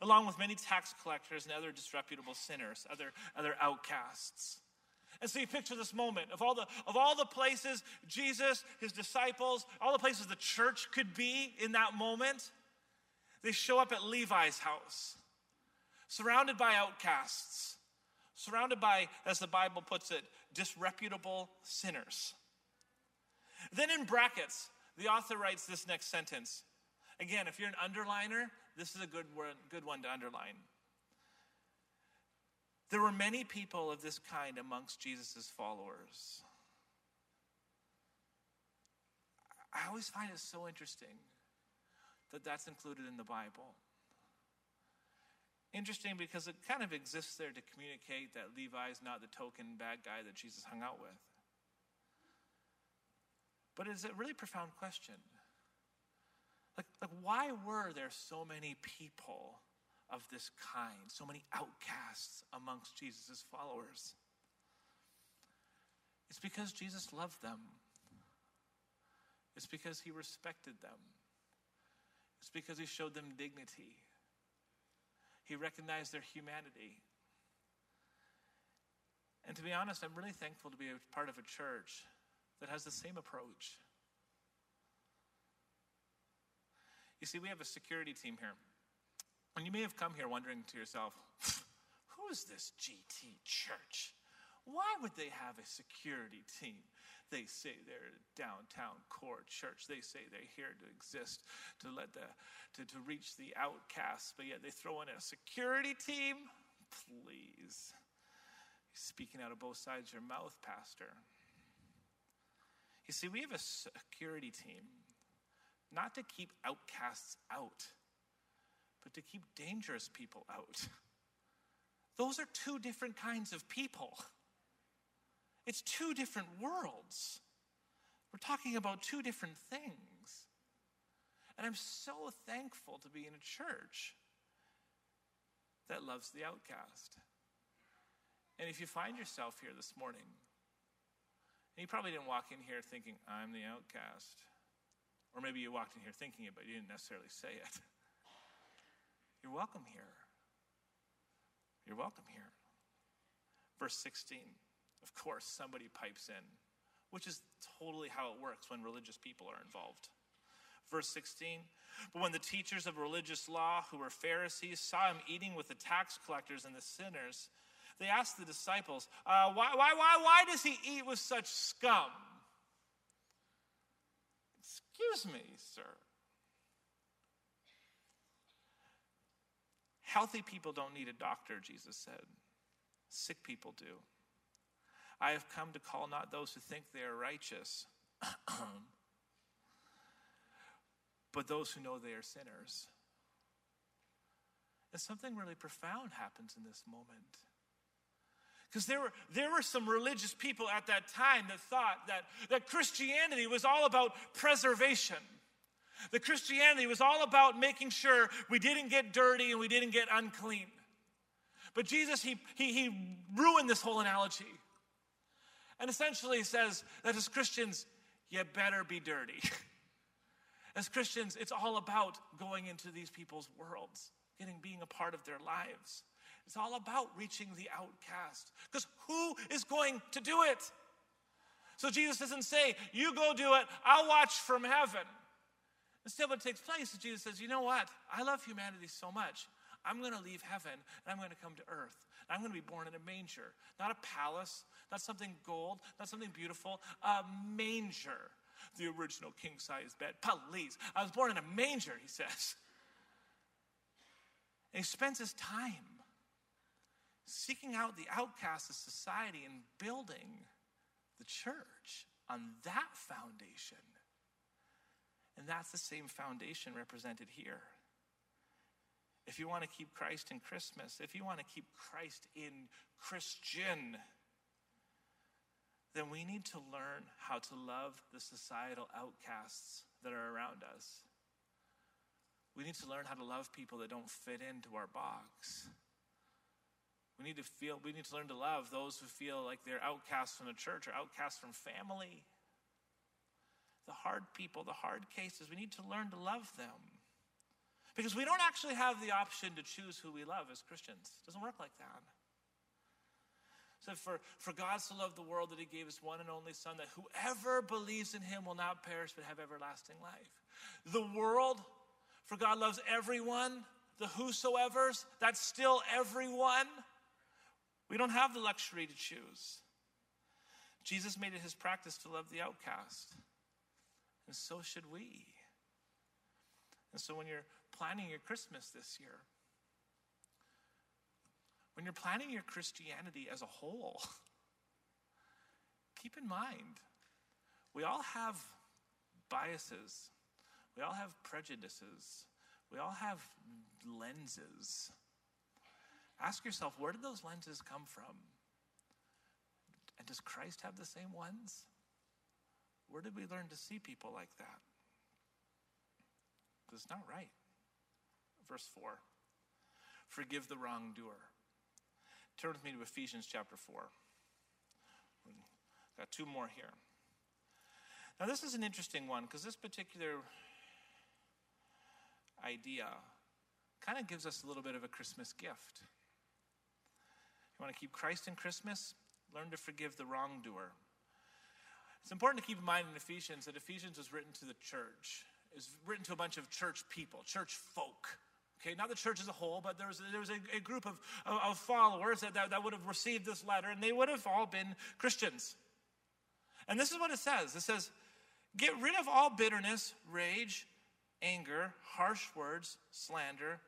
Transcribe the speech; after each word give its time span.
along 0.00 0.26
with 0.26 0.38
many 0.38 0.54
tax 0.54 0.94
collectors 1.02 1.44
and 1.44 1.54
other 1.54 1.72
disreputable 1.72 2.34
sinners, 2.34 2.86
other, 2.90 3.12
other 3.36 3.54
outcasts. 3.60 4.58
And 5.20 5.30
so 5.30 5.38
you 5.38 5.46
picture 5.46 5.74
this 5.74 5.94
moment 5.94 6.30
of 6.32 6.42
all 6.42 6.54
the 6.54 6.66
of 6.86 6.96
all 6.96 7.16
the 7.16 7.24
places 7.24 7.82
Jesus, 8.06 8.64
his 8.80 8.92
disciples, 8.92 9.64
all 9.80 9.92
the 9.92 9.98
places 9.98 10.26
the 10.26 10.36
church 10.36 10.88
could 10.92 11.14
be 11.14 11.54
in 11.62 11.72
that 11.72 11.94
moment. 11.96 12.50
They 13.42 13.52
show 13.52 13.78
up 13.78 13.92
at 13.92 14.02
Levi's 14.04 14.58
house, 14.58 15.16
surrounded 16.08 16.58
by 16.58 16.74
outcasts, 16.74 17.75
surrounded 18.36 18.80
by, 18.80 19.08
as 19.24 19.38
the 19.38 19.46
Bible 19.46 19.82
puts 19.82 20.10
it, 20.10 20.22
disreputable 20.54 21.50
sinners. 21.62 22.34
Then 23.72 23.90
in 23.90 24.04
brackets, 24.04 24.68
the 24.96 25.08
author 25.08 25.36
writes 25.36 25.66
this 25.66 25.88
next 25.88 26.10
sentence. 26.10 26.62
Again, 27.18 27.48
if 27.48 27.58
you're 27.58 27.68
an 27.68 27.74
underliner, 27.82 28.44
this 28.76 28.94
is 28.94 29.02
a 29.02 29.06
good, 29.06 29.24
word, 29.34 29.54
good 29.70 29.84
one 29.84 30.02
to 30.02 30.12
underline. 30.12 30.56
There 32.90 33.00
were 33.00 33.12
many 33.12 33.42
people 33.42 33.90
of 33.90 34.02
this 34.02 34.20
kind 34.30 34.58
amongst 34.58 35.00
Jesus' 35.00 35.50
followers. 35.56 36.42
I 39.72 39.88
always 39.88 40.08
find 40.08 40.30
it 40.30 40.38
so 40.38 40.68
interesting 40.68 41.18
that 42.32 42.44
that's 42.44 42.68
included 42.68 43.06
in 43.08 43.16
the 43.16 43.24
Bible. 43.24 43.74
Interesting 45.72 46.14
because 46.16 46.48
it 46.48 46.54
kind 46.66 46.82
of 46.82 46.92
exists 46.92 47.36
there 47.36 47.50
to 47.50 47.60
communicate 47.74 48.34
that 48.34 48.56
Levi 48.56 48.90
is 48.90 49.00
not 49.04 49.20
the 49.20 49.28
token 49.28 49.76
bad 49.78 49.98
guy 50.04 50.22
that 50.24 50.34
Jesus 50.34 50.64
hung 50.64 50.82
out 50.82 51.00
with. 51.00 51.18
But 53.76 53.86
it's 53.88 54.04
a 54.04 54.10
really 54.16 54.32
profound 54.32 54.70
question. 54.78 55.14
Like, 56.76 56.86
like 57.00 57.10
why 57.22 57.50
were 57.66 57.92
there 57.94 58.10
so 58.10 58.44
many 58.48 58.76
people 58.82 59.60
of 60.08 60.24
this 60.32 60.50
kind, 60.72 61.08
so 61.08 61.26
many 61.26 61.44
outcasts 61.52 62.44
amongst 62.52 62.96
Jesus' 62.96 63.44
followers? 63.50 64.14
It's 66.30 66.38
because 66.38 66.72
Jesus 66.72 67.12
loved 67.12 67.42
them. 67.42 67.58
It's 69.56 69.66
because 69.66 70.00
he 70.00 70.10
respected 70.10 70.74
them. 70.82 70.98
It's 72.40 72.50
because 72.50 72.78
he 72.78 72.86
showed 72.86 73.14
them 73.14 73.32
dignity. 73.38 73.96
He 75.46 75.54
recognized 75.54 76.12
their 76.12 76.20
humanity. 76.20 76.98
And 79.46 79.56
to 79.56 79.62
be 79.62 79.72
honest, 79.72 80.02
I'm 80.02 80.14
really 80.14 80.34
thankful 80.34 80.70
to 80.70 80.76
be 80.76 80.86
a 80.86 81.14
part 81.14 81.28
of 81.28 81.38
a 81.38 81.42
church 81.42 82.04
that 82.60 82.68
has 82.68 82.82
the 82.82 82.90
same 82.90 83.16
approach. 83.16 83.78
You 87.20 87.26
see, 87.26 87.38
we 87.38 87.48
have 87.48 87.60
a 87.60 87.64
security 87.64 88.12
team 88.12 88.36
here. 88.40 88.54
And 89.56 89.64
you 89.64 89.72
may 89.72 89.82
have 89.82 89.96
come 89.96 90.12
here 90.16 90.28
wondering 90.28 90.64
to 90.66 90.78
yourself, 90.78 91.14
who 92.18 92.28
is 92.30 92.44
this 92.44 92.72
GT 92.78 93.38
church? 93.44 94.12
Why 94.64 94.98
would 95.00 95.12
they 95.16 95.30
have 95.30 95.58
a 95.62 95.66
security 95.66 96.42
team? 96.60 96.82
They 97.30 97.44
say 97.46 97.74
they're 97.86 98.22
downtown 98.36 99.02
core 99.08 99.42
church. 99.48 99.86
They 99.88 100.00
say 100.00 100.20
they're 100.30 100.52
here 100.54 100.76
to 100.78 100.86
exist, 100.94 101.42
to 101.80 101.88
let 101.90 102.12
the 102.12 102.28
to, 102.76 102.84
to 102.84 102.98
reach 103.06 103.36
the 103.36 103.54
outcasts, 103.56 104.32
but 104.36 104.46
yet 104.46 104.62
they 104.62 104.70
throw 104.70 105.00
in 105.02 105.08
a 105.08 105.20
security 105.20 105.94
team? 105.94 106.36
Please. 106.90 107.92
Speaking 108.94 109.40
out 109.44 109.52
of 109.52 109.58
both 109.58 109.76
sides 109.76 110.10
of 110.10 110.14
your 110.14 110.22
mouth, 110.22 110.56
Pastor. 110.62 111.12
You 113.06 113.12
see, 113.12 113.28
we 113.28 113.40
have 113.40 113.52
a 113.52 113.58
security 113.58 114.50
team 114.50 114.82
not 115.94 116.14
to 116.14 116.22
keep 116.22 116.50
outcasts 116.64 117.36
out, 117.52 117.86
but 119.02 119.14
to 119.14 119.22
keep 119.22 119.42
dangerous 119.54 120.10
people 120.12 120.44
out. 120.50 120.88
Those 122.18 122.38
are 122.38 122.46
two 122.52 122.78
different 122.78 123.16
kinds 123.16 123.52
of 123.52 123.68
people. 123.68 124.18
It's 125.66 125.82
two 125.82 126.14
different 126.14 126.48
worlds. 126.60 127.40
We're 128.32 128.38
talking 128.38 128.76
about 128.76 129.02
two 129.02 129.22
different 129.22 129.56
things. 129.68 130.46
And 131.58 131.66
I'm 131.66 131.74
so 131.74 132.30
thankful 132.46 133.00
to 133.02 133.08
be 133.08 133.20
in 133.20 133.34
a 133.34 133.42
church 133.42 134.14
that 135.88 136.04
loves 136.04 136.30
the 136.30 136.44
outcast. 136.44 137.16
And 138.58 138.68
if 138.68 138.80
you 138.80 138.86
find 138.86 139.18
yourself 139.18 139.56
here 139.60 139.70
this 139.74 139.92
morning, 139.98 140.26
and 141.76 141.82
you 141.82 141.88
probably 141.88 142.10
didn't 142.10 142.26
walk 142.26 142.52
in 142.52 142.58
here 142.64 142.80
thinking, 142.80 143.14
I'm 143.28 143.52
the 143.52 143.64
outcast. 143.68 144.44
Or 145.34 145.42
maybe 145.42 145.60
you 145.60 145.72
walked 145.72 145.96
in 145.96 146.02
here 146.02 146.12
thinking 146.12 146.46
it, 146.46 146.52
but 146.54 146.64
you 146.64 146.74
didn't 146.74 146.88
necessarily 146.88 147.28
say 147.28 147.52
it. 147.52 147.72
You're 149.42 149.52
welcome 149.52 149.84
here. 149.92 150.16
You're 151.84 151.96
welcome 151.96 152.24
here. 152.32 152.48
Verse 153.78 153.94
16. 153.94 154.38
Of 155.06 155.14
course, 155.22 155.44
somebody 155.44 155.86
pipes 155.94 156.28
in, 156.28 156.44
which 157.10 157.26
is 157.26 157.40
totally 157.78 158.08
how 158.08 158.32
it 158.32 158.42
works 158.42 158.68
when 158.68 158.82
religious 158.82 159.16
people 159.16 159.46
are 159.48 159.62
involved. 159.64 160.08
Verse 160.90 161.08
16. 161.08 161.60
But 162.12 162.22
when 162.22 162.32
the 162.32 162.38
teachers 162.38 162.86
of 162.86 162.98
religious 162.98 163.48
law, 163.48 163.84
who 163.90 163.98
were 163.98 164.10
Pharisees, 164.10 164.80
saw 164.80 165.08
him 165.08 165.18
eating 165.28 165.54
with 165.54 165.68
the 165.68 165.74
tax 165.74 166.18
collectors 166.24 166.64
and 166.64 166.74
the 166.74 166.82
sinners, 166.82 167.48
they 167.98 168.06
asked 168.06 168.38
the 168.38 168.44
disciples, 168.44 169.08
uh, 169.26 169.52
why, 169.52 169.70
why, 169.74 169.94
why, 169.96 170.18
why 170.22 170.44
does 170.50 170.62
he 170.62 170.76
eat 170.84 171.06
with 171.06 171.18
such 171.18 171.46
scum? 171.46 172.10
Excuse 174.58 175.32
me, 175.32 175.42
sir. 175.74 175.82
Healthy 180.02 180.42
people 180.42 180.72
don't 180.72 180.94
need 180.94 181.08
a 181.08 181.12
doctor, 181.12 181.54
Jesus 181.60 181.96
said. 181.96 182.22
Sick 183.08 183.42
people 183.42 183.74
do. 183.76 183.96
I 185.20 185.32
have 185.32 185.46
come 185.48 185.72
to 185.72 185.78
call 185.78 186.08
not 186.08 186.30
those 186.30 186.52
who 186.52 186.60
think 186.60 186.84
they 186.92 187.00
are 187.00 187.16
righteous, 187.16 187.86
but 191.32 191.48
those 191.48 191.70
who 191.70 191.82
know 191.82 191.98
they 191.98 192.12
are 192.12 192.22
sinners. 192.22 192.88
And 194.92 195.00
something 195.00 195.36
really 195.36 195.54
profound 195.54 196.12
happens 196.12 196.54
in 196.56 196.64
this 196.64 196.82
moment. 196.90 197.38
Because 198.68 198.86
there 198.86 199.00
were, 199.00 199.12
there 199.32 199.50
were 199.50 199.62
some 199.62 199.88
religious 199.88 200.34
people 200.34 200.68
at 200.68 200.86
that 200.86 201.08
time 201.08 201.44
that 201.48 201.60
thought 201.60 202.06
that, 202.08 202.24
that 202.50 202.66
Christianity 202.66 203.46
was 203.46 203.64
all 203.64 203.86
about 203.86 204.12
preservation. 204.34 205.16
That 206.12 206.24
Christianity 206.24 206.86
was 206.86 207.00
all 207.00 207.22
about 207.22 207.58
making 207.58 207.90
sure 207.90 208.28
we 208.50 208.58
didn't 208.58 208.90
get 208.90 209.12
dirty 209.12 209.50
and 209.50 209.60
we 209.60 209.68
didn't 209.68 209.92
get 209.92 210.08
unclean. 210.12 210.66
But 211.74 211.86
Jesus, 211.86 212.22
he, 212.22 212.38
he, 212.54 212.72
he 212.72 213.16
ruined 213.34 213.68
this 213.68 213.80
whole 213.80 214.00
analogy. 214.00 214.46
And 215.80 215.90
essentially 215.90 216.42
says 216.42 216.84
that 217.04 217.16
as 217.16 217.28
Christians, 217.28 217.86
you 218.30 218.42
better 218.54 218.84
be 218.84 219.00
dirty. 219.00 219.40
as 220.76 220.88
Christians, 220.88 221.36
it's 221.38 221.52
all 221.52 221.76
about 221.76 222.18
going 222.38 222.66
into 222.66 222.90
these 222.90 223.10
people's 223.10 223.48
worlds, 223.58 224.10
getting 224.38 224.56
being 224.62 224.80
a 224.82 224.86
part 224.86 225.14
of 225.14 225.24
their 225.24 225.38
lives. 225.44 226.04
It's 226.46 226.56
all 226.56 226.76
about 226.76 227.08
reaching 227.16 227.48
the 227.56 227.68
outcast. 227.76 228.52
Because 228.70 228.86
who 229.08 229.34
is 229.50 229.64
going 229.64 230.00
to 230.12 230.20
do 230.20 230.42
it? 230.44 230.58
So 231.76 231.90
Jesus 231.90 232.18
doesn't 232.18 232.42
say, 232.42 232.74
You 232.92 233.14
go 233.14 233.32
do 233.36 233.54
it, 233.54 233.64
I'll 233.84 234.08
watch 234.08 234.32
from 234.32 234.64
heaven. 234.64 235.02
Instead, 236.04 236.30
what 236.30 236.40
takes 236.40 236.60
place 236.60 236.92
is 236.92 236.98
Jesus 236.98 237.22
says, 237.22 237.40
You 237.40 237.48
know 237.48 237.62
what? 237.62 237.88
I 238.14 238.22
love 238.22 238.44
humanity 238.44 238.86
so 238.86 239.10
much. 239.10 239.48
I'm 239.86 240.00
going 240.00 240.12
to 240.12 240.22
leave 240.22 240.42
heaven 240.42 240.72
and 240.72 241.08
I'm 241.08 241.18
going 241.18 241.30
to 241.30 241.36
come 241.36 241.54
to 241.56 241.62
earth. 241.68 242.06
I'm 242.28 242.40
going 242.40 242.50
to 242.50 242.54
be 242.54 242.64
born 242.66 242.88
in 242.88 242.94
a 242.94 243.04
manger, 243.06 243.54
not 243.78 243.90
a 243.90 243.96
palace, 244.02 244.64
not 244.90 245.00
something 245.00 245.34
gold, 245.46 245.78
not 245.98 246.08
something 246.08 246.30
beautiful, 246.34 246.80
a 247.02 247.22
manger. 247.56 248.32
The 248.78 248.86
original 248.98 249.32
king 249.40 249.52
size 249.58 249.94
bed. 249.98 250.14
Please. 250.50 250.76
I 250.94 251.02
was 251.02 251.12
born 251.12 251.30
in 251.30 251.36
a 251.36 251.54
manger, 251.54 251.92
he 252.00 252.08
says. 252.08 252.56
And 254.74 254.80
he 254.80 254.82
spends 254.84 255.18
his 255.18 255.32
time 255.34 256.02
seeking 257.26 257.74
out 257.74 257.96
the 257.96 258.06
outcasts 258.14 258.70
of 258.70 258.76
society 258.76 259.42
and 259.44 259.60
building 259.78 260.44
the 261.18 261.24
church 261.24 262.06
on 262.28 262.40
that 262.64 262.88
foundation. 262.92 263.78
And 265.38 265.46
that's 265.46 265.70
the 265.70 265.78
same 265.78 266.08
foundation 266.08 266.72
represented 266.76 267.28
here. 267.30 267.60
If 269.26 269.38
you 269.40 269.48
want 269.48 269.62
to 269.62 269.68
keep 269.68 269.92
Christ 269.92 270.30
in 270.30 270.40
Christmas, 270.40 271.00
if 271.02 271.14
you 271.14 271.24
want 271.24 271.38
to 271.38 271.44
keep 271.44 271.66
Christ 271.74 272.28
in 272.36 272.70
Christian, 273.00 273.98
then 275.94 276.10
we 276.10 276.24
need 276.24 276.44
to 276.46 276.58
learn 276.58 277.08
how 277.18 277.38
to 277.38 277.54
love 277.66 278.00
the 278.12 278.20
societal 278.20 278.86
outcasts 278.94 279.82
that 280.04 280.12
are 280.12 280.32
around 280.32 280.62
us. 280.62 281.02
We 282.56 282.64
need 282.64 282.76
to 282.76 282.88
learn 282.88 283.04
how 283.04 283.14
to 283.14 283.24
love 283.24 283.52
people 283.52 283.78
that 283.78 283.90
don't 283.90 284.08
fit 284.08 284.40
into 284.40 284.76
our 284.76 284.86
box. 284.86 285.68
We 287.18 287.24
need 287.24 287.36
to 287.36 287.42
feel, 287.42 287.80
we 287.82 287.92
need 287.92 288.04
to 288.04 288.14
learn 288.14 288.28
to 288.28 288.36
love 288.36 288.70
those 288.70 288.98
who 288.98 289.06
feel 289.06 289.42
like 289.44 289.60
they're 289.64 289.82
outcasts 289.82 290.36
from 290.36 290.46
the 290.46 290.52
church 290.52 290.86
or 290.86 290.92
outcasts 290.92 291.40
from 291.40 291.52
family. 291.52 292.22
The 293.86 293.92
hard 293.92 294.22
people, 294.36 294.64
the 294.64 294.72
hard 294.72 295.08
cases, 295.14 295.48
we 295.48 295.56
need 295.56 295.72
to 295.72 295.82
learn 295.88 296.10
to 296.10 296.18
love 296.18 296.50
them. 296.56 296.95
Because 297.96 298.14
we 298.14 298.24
don't 298.24 298.40
actually 298.46 298.74
have 298.74 299.00
the 299.00 299.12
option 299.12 299.50
to 299.56 299.62
choose 299.62 299.98
who 299.98 300.12
we 300.12 300.24
love 300.24 300.46
as 300.52 300.62
Christians. 300.62 301.10
It 301.22 301.26
doesn't 301.26 301.40
work 301.40 301.54
like 301.58 301.76
that. 301.78 302.02
So 303.84 303.92
for, 303.94 304.20
for 304.38 304.52
God 304.52 304.80
so 304.80 304.96
loved 304.96 305.16
the 305.16 305.22
world 305.22 305.50
that 305.50 305.58
he 305.58 305.64
gave 305.64 305.86
his 305.86 306.02
one 306.02 306.20
and 306.20 306.28
only 306.28 306.52
Son, 306.52 306.74
that 306.78 306.88
whoever 306.94 307.62
believes 307.62 308.14
in 308.14 308.20
him 308.20 308.44
will 308.44 308.54
not 308.54 308.82
perish 308.82 309.12
but 309.14 309.24
have 309.24 309.38
everlasting 309.38 309.96
life. 310.02 310.42
The 310.92 311.06
world, 311.16 311.60
for 312.26 312.36
God 312.36 312.58
loves 312.58 312.80
everyone, 312.92 313.64
the 313.98 314.08
whosoever's, 314.08 315.06
that's 315.20 315.40
still 315.40 315.80
everyone. 315.94 316.66
We 317.88 317.96
don't 317.96 318.10
have 318.10 318.34
the 318.34 318.40
luxury 318.40 318.86
to 318.86 318.94
choose. 318.94 319.60
Jesus 320.84 321.18
made 321.18 321.34
it 321.34 321.40
his 321.42 321.54
practice 321.54 321.96
to 321.98 322.08
love 322.08 322.26
the 322.30 322.40
outcast, 322.40 323.14
and 324.26 324.34
so 324.34 324.60
should 324.62 324.84
we. 324.92 325.24
And 326.92 327.00
so 327.00 327.14
when 327.14 327.26
you're 327.26 327.44
planning 327.76 328.08
your 328.08 328.18
Christmas 328.18 328.70
this 328.74 328.98
year, 329.00 329.20
when 331.74 331.84
you're 331.84 331.92
planning 331.92 332.30
your 332.30 332.42
Christianity 332.42 333.28
as 333.30 333.42
a 333.42 333.46
whole, 333.46 334.00
keep 336.02 336.16
in 336.16 336.26
mind 336.26 336.80
we 337.74 337.84
all 337.84 338.00
have 338.14 338.40
biases, 339.28 340.08
we 340.76 340.82
all 340.82 340.94
have 340.94 341.10
prejudices, 341.22 342.24
we 342.72 342.78
all 342.78 342.96
have 342.98 343.18
lenses. 344.00 344.90
Ask 346.18 346.46
yourself, 346.46 346.72
where 346.78 346.92
did 346.92 347.02
those 347.02 347.22
lenses 347.22 347.60
come 347.60 347.82
from? 347.86 348.16
And 349.98 350.06
does 350.06 350.20
Christ 350.20 350.62
have 350.62 350.78
the 350.78 350.86
same 350.86 351.12
ones? 351.14 351.64
Where 352.88 353.02
did 353.02 353.14
we 353.14 353.24
learn 353.30 353.48
to 353.50 353.56
see 353.56 353.78
people 353.78 354.10
like 354.14 354.30
that? 354.38 354.60
Because 356.64 356.80
it's 356.80 356.90
not 356.90 357.04
right. 357.10 357.28
Verse 358.48 358.68
4 358.74 358.98
Forgive 360.08 360.48
the 360.48 360.56
wrongdoer. 360.56 361.30
Turn 362.40 362.52
with 362.52 362.64
me 362.64 362.72
to 362.72 362.82
Ephesians 362.82 363.26
chapter 363.30 363.56
4. 363.56 363.88
Got 365.98 366.10
two 366.10 366.26
more 366.26 366.48
here. 366.54 366.70
Now, 368.20 368.26
this 368.26 368.42
is 368.42 368.54
an 368.54 368.62
interesting 368.62 369.08
one 369.08 369.24
because 369.24 369.42
this 369.42 369.56
particular 369.56 370.20
idea 372.44 372.86
kind 373.84 373.98
of 373.98 374.06
gives 374.06 374.26
us 374.26 374.42
a 374.44 374.46
little 374.46 374.62
bit 374.62 374.74
of 374.74 374.84
a 374.84 374.88
Christmas 374.88 375.32
gift. 375.32 375.82
You 377.58 377.64
want 377.64 377.74
to 377.74 377.80
keep 377.80 377.92
Christ 377.92 378.28
in 378.28 378.34
Christmas? 378.34 378.94
Learn 379.34 379.50
to 379.50 379.56
forgive 379.56 379.96
the 379.96 380.04
wrongdoer. 380.04 380.72
It's 382.02 382.12
important 382.12 382.42
to 382.42 382.46
keep 382.46 382.58
in 382.58 382.64
mind 382.64 382.86
in 382.90 382.96
Ephesians 382.96 383.46
that 383.46 383.56
Ephesians 383.56 383.98
was 383.98 384.12
written 384.12 384.32
to 384.40 384.44
the 384.44 384.54
church. 384.62 385.24
It's 385.56 385.68
written 385.86 386.04
to 386.04 386.12
a 386.12 386.16
bunch 386.16 386.36
of 386.36 386.50
church 386.50 386.84
people, 386.90 387.22
church 387.24 387.54
folk. 387.74 388.18
Okay, 388.60 388.74
not 388.76 388.88
the 388.88 388.94
church 388.94 389.20
as 389.20 389.28
a 389.28 389.32
whole, 389.32 389.60
but 389.62 389.78
there 389.78 389.86
was, 389.86 390.00
there 390.10 390.20
was 390.20 390.30
a, 390.30 390.56
a 390.56 390.60
group 390.60 390.86
of, 390.86 390.98
of, 391.26 391.58
followers 391.58 392.20
that, 392.20 392.34
that, 392.34 392.50
that 392.50 392.64
would 392.64 392.72
have 392.72 392.86
received 392.86 393.26
this 393.26 393.44
letter, 393.44 393.68
and 393.68 393.82
they 393.82 393.92
would 393.92 394.08
have 394.08 394.26
all 394.26 394.46
been 394.46 394.74
Christians. 394.98 395.54
And 396.68 396.80
this 396.80 396.90
is 396.90 396.98
what 396.98 397.10
it 397.10 397.18
says 397.18 397.54
it 397.54 397.60
says, 397.60 397.90
Get 398.56 398.72
rid 398.80 398.94
of 398.98 399.06
all 399.08 399.30
bitterness, 399.30 399.92
rage, 400.10 400.66
anger, 401.22 401.74
harsh 401.82 402.24
words, 402.34 402.78
slander, 402.90 403.60